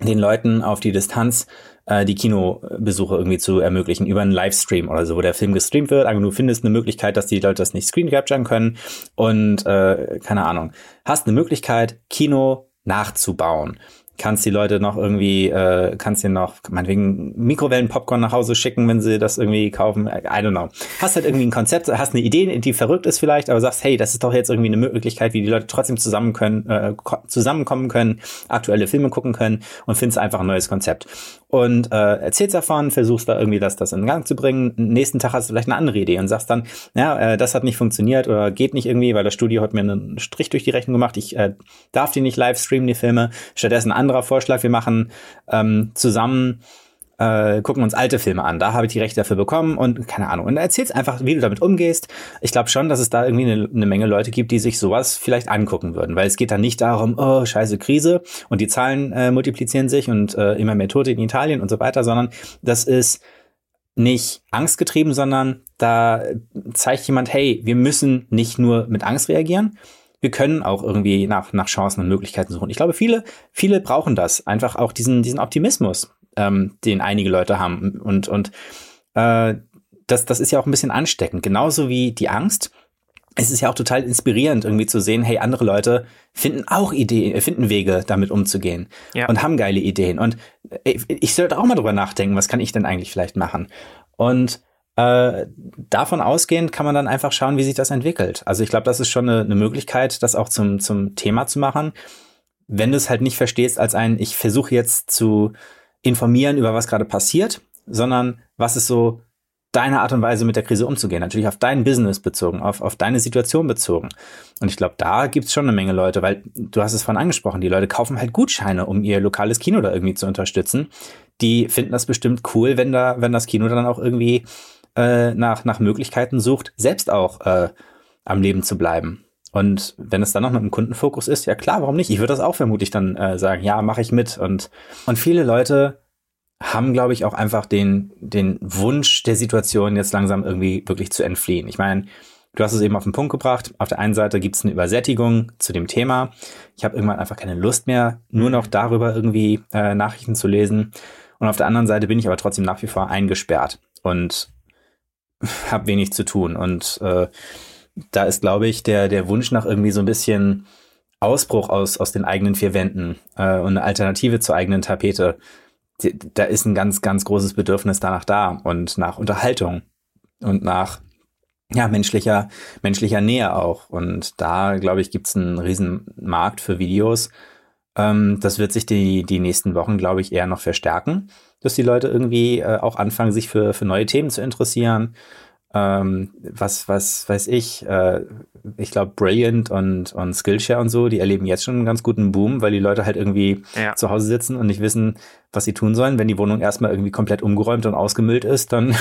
den 0.00 0.18
Leuten 0.18 0.62
auf 0.62 0.80
die 0.80 0.92
Distanz 0.92 1.46
äh, 1.86 2.04
die 2.04 2.14
Kinobesuche 2.14 3.16
irgendwie 3.16 3.38
zu 3.38 3.60
ermöglichen 3.60 4.06
über 4.06 4.22
einen 4.22 4.32
Livestream 4.32 4.88
oder 4.88 5.06
so, 5.06 5.16
wo 5.16 5.20
der 5.20 5.34
Film 5.34 5.52
gestreamt 5.52 5.90
wird. 5.90 6.06
Also 6.06 6.20
du 6.20 6.30
findest 6.30 6.64
eine 6.64 6.70
Möglichkeit, 6.70 7.16
dass 7.16 7.26
die 7.26 7.40
Leute 7.40 7.62
das 7.62 7.74
nicht 7.74 7.86
screen 7.86 8.10
capturen 8.10 8.44
können 8.44 8.76
und 9.14 9.66
äh, 9.66 10.18
keine 10.22 10.44
Ahnung. 10.44 10.72
Hast 11.04 11.26
eine 11.26 11.34
Möglichkeit, 11.34 12.00
Kino 12.08 12.70
nachzubauen 12.84 13.78
kannst 14.18 14.44
die 14.44 14.50
Leute 14.50 14.80
noch 14.80 14.96
irgendwie, 14.96 15.50
äh, 15.50 15.96
kannst 15.96 16.22
dir 16.22 16.28
noch, 16.28 16.54
meinetwegen 16.70 17.34
Mikrowellen-Popcorn 17.36 18.20
nach 18.20 18.32
Hause 18.32 18.54
schicken, 18.54 18.86
wenn 18.88 19.00
sie 19.00 19.18
das 19.18 19.38
irgendwie 19.38 19.70
kaufen. 19.70 20.06
I 20.06 20.10
don't 20.10 20.50
know. 20.50 20.68
Hast 21.00 21.16
halt 21.16 21.24
irgendwie 21.24 21.46
ein 21.46 21.50
Konzept, 21.50 21.88
hast 21.88 22.14
eine 22.14 22.22
Idee, 22.22 22.58
die 22.58 22.72
verrückt 22.72 23.06
ist 23.06 23.18
vielleicht, 23.18 23.50
aber 23.50 23.60
sagst, 23.60 23.84
hey, 23.84 23.96
das 23.96 24.12
ist 24.12 24.22
doch 24.22 24.32
jetzt 24.32 24.50
irgendwie 24.50 24.68
eine 24.68 24.76
Möglichkeit, 24.76 25.32
wie 25.32 25.42
die 25.42 25.48
Leute 25.48 25.66
trotzdem 25.66 25.96
zusammen 25.96 26.32
können, 26.32 26.68
äh, 26.68 26.94
zusammenkommen 27.26 27.88
können, 27.88 28.20
aktuelle 28.48 28.86
Filme 28.86 29.10
gucken 29.10 29.32
können 29.32 29.62
und 29.86 29.96
findest 29.96 30.18
einfach 30.18 30.40
ein 30.40 30.46
neues 30.46 30.68
Konzept. 30.68 31.06
Und 31.54 31.92
äh, 31.92 32.16
erzählst 32.16 32.52
davon, 32.52 32.90
versuchst 32.90 33.28
da 33.28 33.38
irgendwie 33.38 33.60
das, 33.60 33.76
das 33.76 33.92
in 33.92 34.06
Gang 34.06 34.26
zu 34.26 34.34
bringen. 34.34 34.72
Nächsten 34.76 35.20
Tag 35.20 35.34
hast 35.34 35.48
du 35.48 35.52
vielleicht 35.52 35.68
eine 35.68 35.76
andere 35.76 35.98
Idee 35.98 36.18
und 36.18 36.26
sagst 36.26 36.50
dann, 36.50 36.64
ja, 36.96 37.34
äh, 37.34 37.36
das 37.36 37.54
hat 37.54 37.62
nicht 37.62 37.76
funktioniert 37.76 38.26
oder 38.26 38.50
geht 38.50 38.74
nicht 38.74 38.86
irgendwie, 38.86 39.14
weil 39.14 39.22
das 39.22 39.34
Studio 39.34 39.62
hat 39.62 39.72
mir 39.72 39.82
einen 39.82 40.18
Strich 40.18 40.50
durch 40.50 40.64
die 40.64 40.70
Rechnung 40.70 40.94
gemacht. 40.94 41.16
Ich 41.16 41.36
äh, 41.36 41.54
darf 41.92 42.10
die 42.10 42.22
nicht 42.22 42.36
live 42.36 42.58
streamen, 42.58 42.88
die 42.88 42.94
Filme. 42.94 43.30
Stattdessen 43.54 43.92
anderer 44.04 44.22
Vorschlag, 44.22 44.62
wir 44.62 44.70
machen 44.70 45.10
ähm, 45.48 45.90
zusammen 45.94 46.60
äh, 47.18 47.62
gucken 47.62 47.82
uns 47.82 47.94
alte 47.94 48.18
Filme 48.18 48.44
an. 48.44 48.58
Da 48.58 48.72
habe 48.72 48.86
ich 48.86 48.92
die 48.92 49.00
Rechte 49.00 49.16
dafür 49.20 49.36
bekommen 49.36 49.78
und 49.78 50.08
keine 50.08 50.28
Ahnung. 50.28 50.46
Und 50.46 50.56
erzählst 50.56 50.94
einfach, 50.94 51.24
wie 51.24 51.34
du 51.34 51.40
damit 51.40 51.62
umgehst. 51.62 52.08
Ich 52.40 52.52
glaube 52.52 52.68
schon, 52.68 52.88
dass 52.88 53.00
es 53.00 53.10
da 53.10 53.24
irgendwie 53.24 53.50
eine, 53.50 53.68
eine, 53.72 53.86
Menge 53.86 54.06
Leute 54.06 54.30
gibt, 54.30 54.50
die 54.50 54.58
sich 54.58 54.78
sowas 54.78 55.16
vielleicht 55.16 55.48
angucken 55.48 55.94
würden, 55.94 56.16
weil 56.16 56.26
es 56.26 56.36
geht 56.36 56.50
dann 56.50 56.60
nicht 56.60 56.80
darum, 56.80 57.14
oh, 57.16 57.44
scheiße 57.44 57.78
Krise 57.78 58.22
und 58.48 58.60
die 58.60 58.66
Zahlen 58.66 59.12
äh, 59.12 59.30
multiplizieren 59.30 59.88
sich 59.88 60.08
und 60.08 60.36
äh, 60.36 60.54
immer 60.54 60.74
mehr 60.74 60.88
Tote 60.88 61.12
in 61.12 61.18
Italien 61.20 61.60
und 61.60 61.68
so 61.68 61.78
weiter, 61.78 62.02
sondern 62.02 62.30
das 62.62 62.84
ist 62.84 63.22
nicht 63.96 64.42
angstgetrieben, 64.50 65.14
sondern 65.14 65.60
da 65.78 66.22
zeigt 66.72 67.06
jemand, 67.06 67.32
hey, 67.32 67.60
wir 67.64 67.76
müssen 67.76 68.26
nicht 68.30 68.58
nur 68.58 68.86
mit 68.88 69.04
Angst 69.04 69.28
reagieren, 69.28 69.78
wir 70.24 70.30
können 70.30 70.62
auch 70.62 70.82
irgendwie 70.82 71.26
nach, 71.26 71.52
nach 71.52 71.66
Chancen 71.66 72.00
und 72.00 72.08
Möglichkeiten 72.08 72.50
suchen. 72.50 72.70
Ich 72.70 72.78
glaube, 72.78 72.94
viele, 72.94 73.24
viele 73.52 73.82
brauchen 73.82 74.16
das. 74.16 74.46
Einfach 74.46 74.74
auch 74.74 74.90
diesen, 74.90 75.22
diesen 75.22 75.38
Optimismus, 75.38 76.16
ähm, 76.38 76.78
den 76.82 77.02
einige 77.02 77.28
Leute 77.28 77.58
haben. 77.58 78.00
Und, 78.00 78.26
und 78.26 78.50
äh, 79.12 79.56
das, 80.06 80.24
das 80.24 80.40
ist 80.40 80.50
ja 80.50 80.58
auch 80.58 80.64
ein 80.64 80.70
bisschen 80.70 80.90
ansteckend. 80.90 81.42
Genauso 81.42 81.90
wie 81.90 82.12
die 82.12 82.30
Angst. 82.30 82.70
Es 83.34 83.50
ist 83.50 83.60
ja 83.60 83.68
auch 83.68 83.74
total 83.74 84.02
inspirierend, 84.02 84.64
irgendwie 84.64 84.86
zu 84.86 84.98
sehen, 84.98 85.24
hey, 85.24 85.36
andere 85.38 85.66
Leute 85.66 86.06
finden 86.32 86.64
auch 86.68 86.94
Ideen, 86.94 87.38
finden 87.42 87.68
Wege, 87.68 88.02
damit 88.06 88.30
umzugehen 88.30 88.88
ja. 89.12 89.28
und 89.28 89.42
haben 89.42 89.58
geile 89.58 89.80
Ideen. 89.80 90.18
Und 90.18 90.38
äh, 90.84 90.98
ich 91.06 91.34
sollte 91.34 91.58
auch 91.58 91.66
mal 91.66 91.74
drüber 91.74 91.92
nachdenken, 91.92 92.34
was 92.34 92.48
kann 92.48 92.60
ich 92.60 92.72
denn 92.72 92.86
eigentlich 92.86 93.12
vielleicht 93.12 93.36
machen? 93.36 93.68
Und 94.16 94.62
äh, 94.96 95.46
davon 95.76 96.20
ausgehend 96.20 96.70
kann 96.70 96.86
man 96.86 96.94
dann 96.94 97.08
einfach 97.08 97.32
schauen, 97.32 97.56
wie 97.56 97.64
sich 97.64 97.74
das 97.74 97.90
entwickelt. 97.90 98.42
Also 98.46 98.62
ich 98.62 98.70
glaube, 98.70 98.84
das 98.84 99.00
ist 99.00 99.08
schon 99.08 99.28
eine, 99.28 99.40
eine 99.40 99.56
Möglichkeit, 99.56 100.22
das 100.22 100.36
auch 100.36 100.48
zum, 100.48 100.78
zum 100.78 101.16
Thema 101.16 101.46
zu 101.46 101.58
machen. 101.58 101.92
Wenn 102.66 102.92
du 102.92 102.96
es 102.96 103.10
halt 103.10 103.20
nicht 103.20 103.36
verstehst 103.36 103.78
als 103.78 103.94
ein, 103.94 104.18
ich 104.18 104.36
versuche 104.36 104.74
jetzt 104.74 105.10
zu 105.10 105.52
informieren 106.02 106.58
über 106.58 106.74
was 106.74 106.86
gerade 106.86 107.04
passiert, 107.04 107.60
sondern 107.86 108.40
was 108.56 108.76
ist 108.76 108.86
so 108.86 109.20
deine 109.72 110.00
Art 110.02 110.12
und 110.12 110.22
Weise 110.22 110.44
mit 110.44 110.54
der 110.54 110.62
Krise 110.62 110.86
umzugehen. 110.86 111.20
Natürlich 111.20 111.48
auf 111.48 111.56
dein 111.56 111.82
Business 111.82 112.20
bezogen, 112.20 112.60
auf, 112.60 112.80
auf 112.80 112.94
deine 112.94 113.18
Situation 113.18 113.66
bezogen. 113.66 114.08
Und 114.60 114.68
ich 114.68 114.76
glaube, 114.76 114.94
da 114.98 115.26
gibt's 115.26 115.52
schon 115.52 115.64
eine 115.64 115.74
Menge 115.74 115.92
Leute, 115.92 116.22
weil 116.22 116.44
du 116.54 116.80
hast 116.80 116.92
es 116.92 117.02
vorhin 117.02 117.20
angesprochen, 117.20 117.60
die 117.60 117.68
Leute 117.68 117.88
kaufen 117.88 118.18
halt 118.20 118.32
Gutscheine, 118.32 118.86
um 118.86 119.02
ihr 119.02 119.18
lokales 119.18 119.58
Kino 119.58 119.80
da 119.80 119.92
irgendwie 119.92 120.14
zu 120.14 120.26
unterstützen. 120.26 120.90
Die 121.40 121.68
finden 121.68 121.90
das 121.90 122.06
bestimmt 122.06 122.42
cool, 122.54 122.76
wenn 122.76 122.92
da, 122.92 123.16
wenn 123.18 123.32
das 123.32 123.46
Kino 123.46 123.66
dann 123.68 123.86
auch 123.86 123.98
irgendwie 123.98 124.44
äh, 124.96 125.34
nach, 125.34 125.64
nach 125.64 125.80
Möglichkeiten 125.80 126.40
sucht, 126.40 126.72
selbst 126.76 127.10
auch 127.10 127.40
äh, 127.42 127.70
am 128.24 128.42
Leben 128.42 128.62
zu 128.62 128.78
bleiben. 128.78 129.24
Und 129.52 129.94
wenn 129.98 130.22
es 130.22 130.32
dann 130.32 130.42
noch 130.42 130.50
mit 130.50 130.60
einem 130.60 130.72
Kundenfokus 130.72 131.28
ist, 131.28 131.46
ja 131.46 131.54
klar, 131.54 131.80
warum 131.80 131.94
nicht? 131.94 132.10
Ich 132.10 132.18
würde 132.18 132.32
das 132.32 132.40
auch 132.40 132.56
vermutlich 132.56 132.90
dann 132.90 133.16
äh, 133.16 133.38
sagen, 133.38 133.62
ja, 133.62 133.80
mache 133.82 134.00
ich 134.00 134.10
mit. 134.10 134.36
Und, 134.36 134.68
und 135.06 135.16
viele 135.16 135.44
Leute 135.44 136.02
haben, 136.60 136.92
glaube 136.92 137.12
ich, 137.12 137.24
auch 137.24 137.34
einfach 137.34 137.66
den, 137.66 138.12
den 138.20 138.58
Wunsch 138.60 139.22
der 139.22 139.36
Situation 139.36 139.94
jetzt 139.94 140.12
langsam 140.12 140.44
irgendwie 140.44 140.82
wirklich 140.86 141.12
zu 141.12 141.22
entfliehen. 141.22 141.68
Ich 141.68 141.78
meine, 141.78 142.06
du 142.56 142.64
hast 142.64 142.72
es 142.72 142.80
eben 142.80 142.96
auf 142.96 143.04
den 143.04 143.12
Punkt 143.12 143.30
gebracht. 143.30 143.74
Auf 143.78 143.88
der 143.88 144.00
einen 144.00 144.14
Seite 144.14 144.40
gibt 144.40 144.56
es 144.56 144.64
eine 144.64 144.72
Übersättigung 144.72 145.52
zu 145.58 145.72
dem 145.72 145.86
Thema. 145.86 146.30
Ich 146.76 146.84
habe 146.84 146.96
irgendwann 146.96 147.20
einfach 147.20 147.36
keine 147.36 147.54
Lust 147.54 147.86
mehr, 147.86 148.20
nur 148.30 148.50
noch 148.50 148.66
darüber 148.66 149.14
irgendwie 149.14 149.60
äh, 149.72 149.94
Nachrichten 149.94 150.34
zu 150.34 150.48
lesen. 150.48 150.92
Und 151.38 151.48
auf 151.48 151.56
der 151.56 151.66
anderen 151.66 151.86
Seite 151.86 152.06
bin 152.06 152.18
ich 152.18 152.26
aber 152.26 152.36
trotzdem 152.36 152.64
nach 152.64 152.82
wie 152.82 152.86
vor 152.88 153.08
eingesperrt. 153.08 153.78
Und 154.02 154.53
habe 155.70 155.86
wenig 155.86 156.12
zu 156.12 156.24
tun. 156.24 156.56
Und 156.56 156.98
äh, 157.02 157.28
da 158.10 158.24
ist, 158.24 158.40
glaube 158.40 158.66
ich, 158.66 158.82
der, 158.82 159.08
der 159.08 159.28
Wunsch 159.28 159.52
nach 159.52 159.66
irgendwie 159.66 159.90
so 159.90 160.00
ein 160.00 160.06
bisschen 160.06 160.66
Ausbruch 161.20 161.68
aus, 161.68 161.96
aus 161.96 162.12
den 162.12 162.24
eigenen 162.24 162.54
vier 162.54 162.74
Wänden 162.74 163.16
äh, 163.36 163.58
und 163.58 163.68
eine 163.68 163.82
Alternative 163.82 164.40
zur 164.40 164.54
eigenen 164.54 164.82
Tapete. 164.82 165.38
Die, 166.02 166.18
da 166.34 166.44
ist 166.44 166.66
ein 166.66 166.74
ganz, 166.74 167.02
ganz 167.02 167.24
großes 167.24 167.54
Bedürfnis 167.54 168.00
danach 168.00 168.24
da 168.24 168.60
und 168.64 168.98
nach 168.98 169.18
Unterhaltung 169.18 169.82
und 170.40 170.62
nach 170.62 171.00
ja, 171.72 171.88
menschlicher, 171.88 172.48
menschlicher 172.82 173.20
Nähe 173.20 173.54
auch. 173.54 173.88
Und 173.88 174.40
da, 174.40 174.76
glaube 174.76 175.00
ich, 175.00 175.10
gibt 175.10 175.28
es 175.28 175.36
einen 175.36 175.58
riesen 175.58 176.06
Markt 176.16 176.60
für 176.60 176.78
Videos. 176.78 177.30
Ähm, 177.96 178.38
das 178.40 178.58
wird 178.58 178.72
sich 178.72 178.86
die, 178.86 179.22
die 179.24 179.40
nächsten 179.40 179.74
Wochen, 179.74 179.98
glaube 179.98 180.20
ich, 180.20 180.32
eher 180.32 180.46
noch 180.46 180.60
verstärken 180.60 181.28
dass 181.64 181.74
die 181.74 181.82
Leute 181.82 182.08
irgendwie 182.08 182.60
äh, 182.60 182.78
auch 182.78 182.96
anfangen, 182.96 183.32
sich 183.32 183.48
für, 183.48 183.72
für 183.72 183.84
neue 183.84 184.06
Themen 184.06 184.30
zu 184.30 184.42
interessieren. 184.42 185.14
Ähm, 185.76 186.30
was, 186.40 186.88
was 186.88 187.28
weiß 187.28 187.48
ich, 187.48 187.84
äh, 187.84 188.20
ich 188.76 188.92
glaube, 188.92 189.12
Brilliant 189.16 189.72
und, 189.72 190.12
und 190.12 190.32
Skillshare 190.32 190.80
und 190.80 190.88
so, 190.88 191.08
die 191.08 191.18
erleben 191.18 191.46
jetzt 191.46 191.64
schon 191.64 191.74
einen 191.74 191.84
ganz 191.84 192.04
guten 192.04 192.30
Boom, 192.30 192.62
weil 192.62 192.70
die 192.70 192.78
Leute 192.78 193.04
halt 193.04 193.16
irgendwie 193.16 193.62
ja. 193.74 193.96
zu 193.96 194.08
Hause 194.08 194.26
sitzen 194.26 194.54
und 194.54 194.68
nicht 194.68 194.80
wissen, 194.80 195.16
was 195.52 195.64
sie 195.64 195.74
tun 195.74 195.96
sollen. 195.96 196.16
Wenn 196.16 196.28
die 196.28 196.38
Wohnung 196.38 196.60
erstmal 196.60 196.92
irgendwie 196.92 197.10
komplett 197.10 197.42
umgeräumt 197.42 197.86
und 197.86 197.94
ausgemüllt 197.94 198.44
ist, 198.44 198.72
dann 198.72 198.94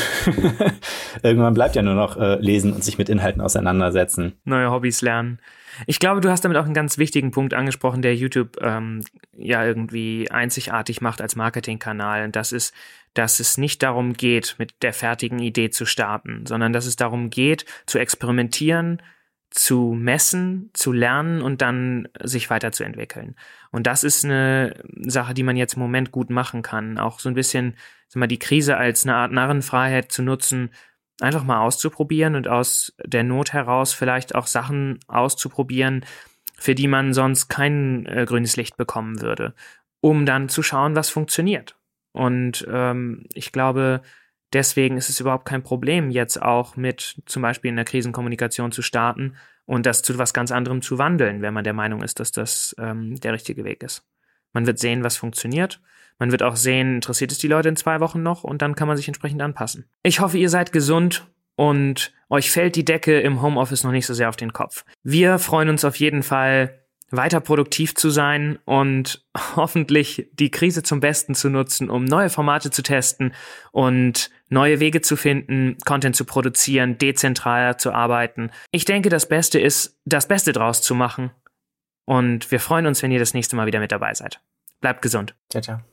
irgendwann 1.23 1.54
bleibt 1.54 1.76
ja 1.76 1.84
nur 1.84 1.93
noch 1.93 2.17
äh, 2.17 2.39
lesen 2.39 2.73
und 2.73 2.84
sich 2.84 2.97
mit 2.97 3.08
Inhalten 3.08 3.41
auseinandersetzen. 3.41 4.34
Neue 4.43 4.71
Hobbys 4.71 5.04
lernen. 5.04 5.39
Ich 5.88 5.99
glaube, 5.99 6.21
du 6.21 6.29
hast 6.29 6.41
damit 6.41 6.57
auch 6.57 6.65
einen 6.65 6.73
ganz 6.73 6.97
wichtigen 6.97 7.31
Punkt 7.31 7.53
angesprochen, 7.53 8.01
der 8.01 8.15
YouTube 8.15 8.57
ähm, 8.62 9.01
ja 9.36 9.65
irgendwie 9.65 10.29
einzigartig 10.29 11.01
macht 11.01 11.21
als 11.21 11.36
Marketingkanal. 11.36 12.25
Und 12.25 12.36
das 12.36 12.51
ist, 12.51 12.73
dass 13.13 13.39
es 13.39 13.57
nicht 13.57 13.83
darum 13.83 14.13
geht, 14.13 14.55
mit 14.57 14.81
der 14.81 14.93
fertigen 14.93 15.39
Idee 15.39 15.69
zu 15.69 15.86
starten, 15.86 16.45
sondern 16.45 16.73
dass 16.73 16.86
es 16.86 16.95
darum 16.95 17.29
geht, 17.29 17.65
zu 17.86 17.99
experimentieren, 17.99 19.01
zu 19.49 19.93
messen, 19.95 20.71
zu 20.73 20.91
lernen 20.91 21.41
und 21.41 21.62
dann 21.62 22.07
sich 22.21 22.49
weiterzuentwickeln. 22.49 23.36
Und 23.71 23.86
das 23.86 24.03
ist 24.03 24.25
eine 24.25 24.75
Sache, 24.99 25.33
die 25.33 25.43
man 25.43 25.57
jetzt 25.57 25.75
im 25.75 25.81
Moment 25.81 26.12
gut 26.12 26.31
machen 26.31 26.63
kann. 26.63 26.97
Auch 26.97 27.19
so 27.19 27.29
ein 27.29 27.36
bisschen, 27.36 27.75
sag 28.07 28.19
mal, 28.19 28.27
die 28.27 28.39
Krise 28.39 28.77
als 28.77 29.03
eine 29.03 29.15
Art 29.15 29.31
Narrenfreiheit 29.31 30.12
zu 30.12 30.23
nutzen, 30.23 30.71
einfach 31.23 31.43
mal 31.43 31.62
auszuprobieren 31.62 32.36
und 32.36 32.47
aus 32.47 32.93
der 33.03 33.23
Not 33.23 33.53
heraus 33.53 33.93
vielleicht 33.93 34.36
auch 34.36 34.47
Sachen 34.47 34.99
auszuprobieren, 35.07 36.05
für 36.57 36.75
die 36.75 36.88
man 36.88 37.13
sonst 37.13 37.47
kein 37.47 38.05
äh, 38.05 38.25
grünes 38.25 38.55
Licht 38.55 38.77
bekommen 38.77 39.21
würde, 39.21 39.53
um 40.01 40.25
dann 40.25 40.49
zu 40.49 40.62
schauen, 40.62 40.95
was 40.95 41.09
funktioniert. 41.09 41.75
Und 42.12 42.65
ähm, 42.69 43.25
ich 43.33 43.51
glaube, 43.51 44.01
deswegen 44.53 44.97
ist 44.97 45.09
es 45.09 45.19
überhaupt 45.19 45.45
kein 45.45 45.63
Problem, 45.63 46.12
jetzt 46.12 46.41
auch 46.41 46.75
mit 46.75 47.21
zum 47.25 47.41
Beispiel 47.41 47.69
in 47.69 47.75
der 47.75 47.86
Krisenkommunikation 47.86 48.71
zu 48.71 48.81
starten 48.81 49.36
und 49.65 49.86
das 49.86 50.03
zu 50.03 50.17
was 50.17 50.33
ganz 50.33 50.51
anderem 50.51 50.81
zu 50.81 50.97
wandeln, 50.97 51.41
wenn 51.41 51.53
man 51.53 51.63
der 51.63 51.73
Meinung 51.73 52.03
ist, 52.03 52.19
dass 52.19 52.31
das 52.31 52.75
ähm, 52.77 53.15
der 53.19 53.33
richtige 53.33 53.63
Weg 53.63 53.81
ist. 53.81 54.05
Man 54.54 54.66
wird 54.66 54.80
sehen, 54.80 55.04
was 55.04 55.18
funktioniert. 55.18 55.82
Man 56.20 56.32
wird 56.32 56.44
auch 56.44 56.56
sehen, 56.56 56.96
interessiert 56.96 57.32
es 57.32 57.39
die 57.39 57.48
Leute 57.48 57.70
in 57.70 57.76
zwei 57.76 58.00
Wochen 58.00 58.24
noch 58.24 58.44
und 58.44 58.62
dann 58.62 58.76
kann 58.76 58.88
man 58.88 58.98
sich 58.98 59.08
entsprechend 59.08 59.42
anpassen. 59.42 59.86
Ich 60.04 60.20
hoffe, 60.20 60.38
ihr 60.38 60.50
seid 60.50 60.72
gesund 60.72 61.28
und 61.56 62.13
euch 62.30 62.52
fällt 62.52 62.76
die 62.76 62.86
Decke 62.86 63.20
im 63.20 63.42
Homeoffice 63.42 63.84
noch 63.84 63.92
nicht 63.92 64.06
so 64.06 64.13
sehr 64.13 64.30
auf 64.30 64.36
den 64.36 64.54
Kopf. 64.54 64.86
Wir 65.04 65.39
freuen 65.39 65.70
uns 65.70 65.84
auf 65.84 65.96
jeden 65.98 66.24
Fall, 66.24 66.80
weiter 67.13 67.42
produktiv 67.42 67.93
zu 67.93 68.10
sein 68.10 68.58
und 68.66 69.24
hoffentlich 69.56 70.30
die 70.34 70.51
Krise 70.51 70.84
zum 70.84 70.99
Besten 70.99 71.36
zu 71.36 71.49
nutzen, 71.49 71.89
um 71.89 72.06
neue 72.06 72.30
Formate 72.30 72.72
zu 72.72 72.82
testen 72.82 73.34
und 73.72 74.32
neue 74.49 74.80
Wege 74.80 75.01
zu 75.01 75.16
finden, 75.16 75.78
Content 75.86 76.16
zu 76.16 76.26
produzieren, 76.26 76.97
dezentraler 76.97 77.78
zu 77.78 77.91
arbeiten. 77.91 78.49
Ich 78.72 78.86
denke, 78.86 79.10
das 79.10 79.28
Beste 79.28 79.60
ist, 79.60 79.99
das 80.06 80.28
Beste 80.28 80.54
draus 80.54 80.82
zu 80.82 80.95
machen. 80.95 81.32
Und 82.06 82.51
wir 82.51 82.60
freuen 82.60 82.86
uns, 82.86 83.01
wenn 83.01 83.12
ihr 83.12 83.20
das 83.20 83.34
nächste 83.34 83.56
Mal 83.56 83.66
wieder 83.66 83.80
mit 83.80 83.91
dabei 83.91 84.14
seid. 84.14 84.41
Bleibt 84.82 85.01
gesund. 85.01 85.36
Ciao, 85.49 85.62
ciao. 85.62 85.93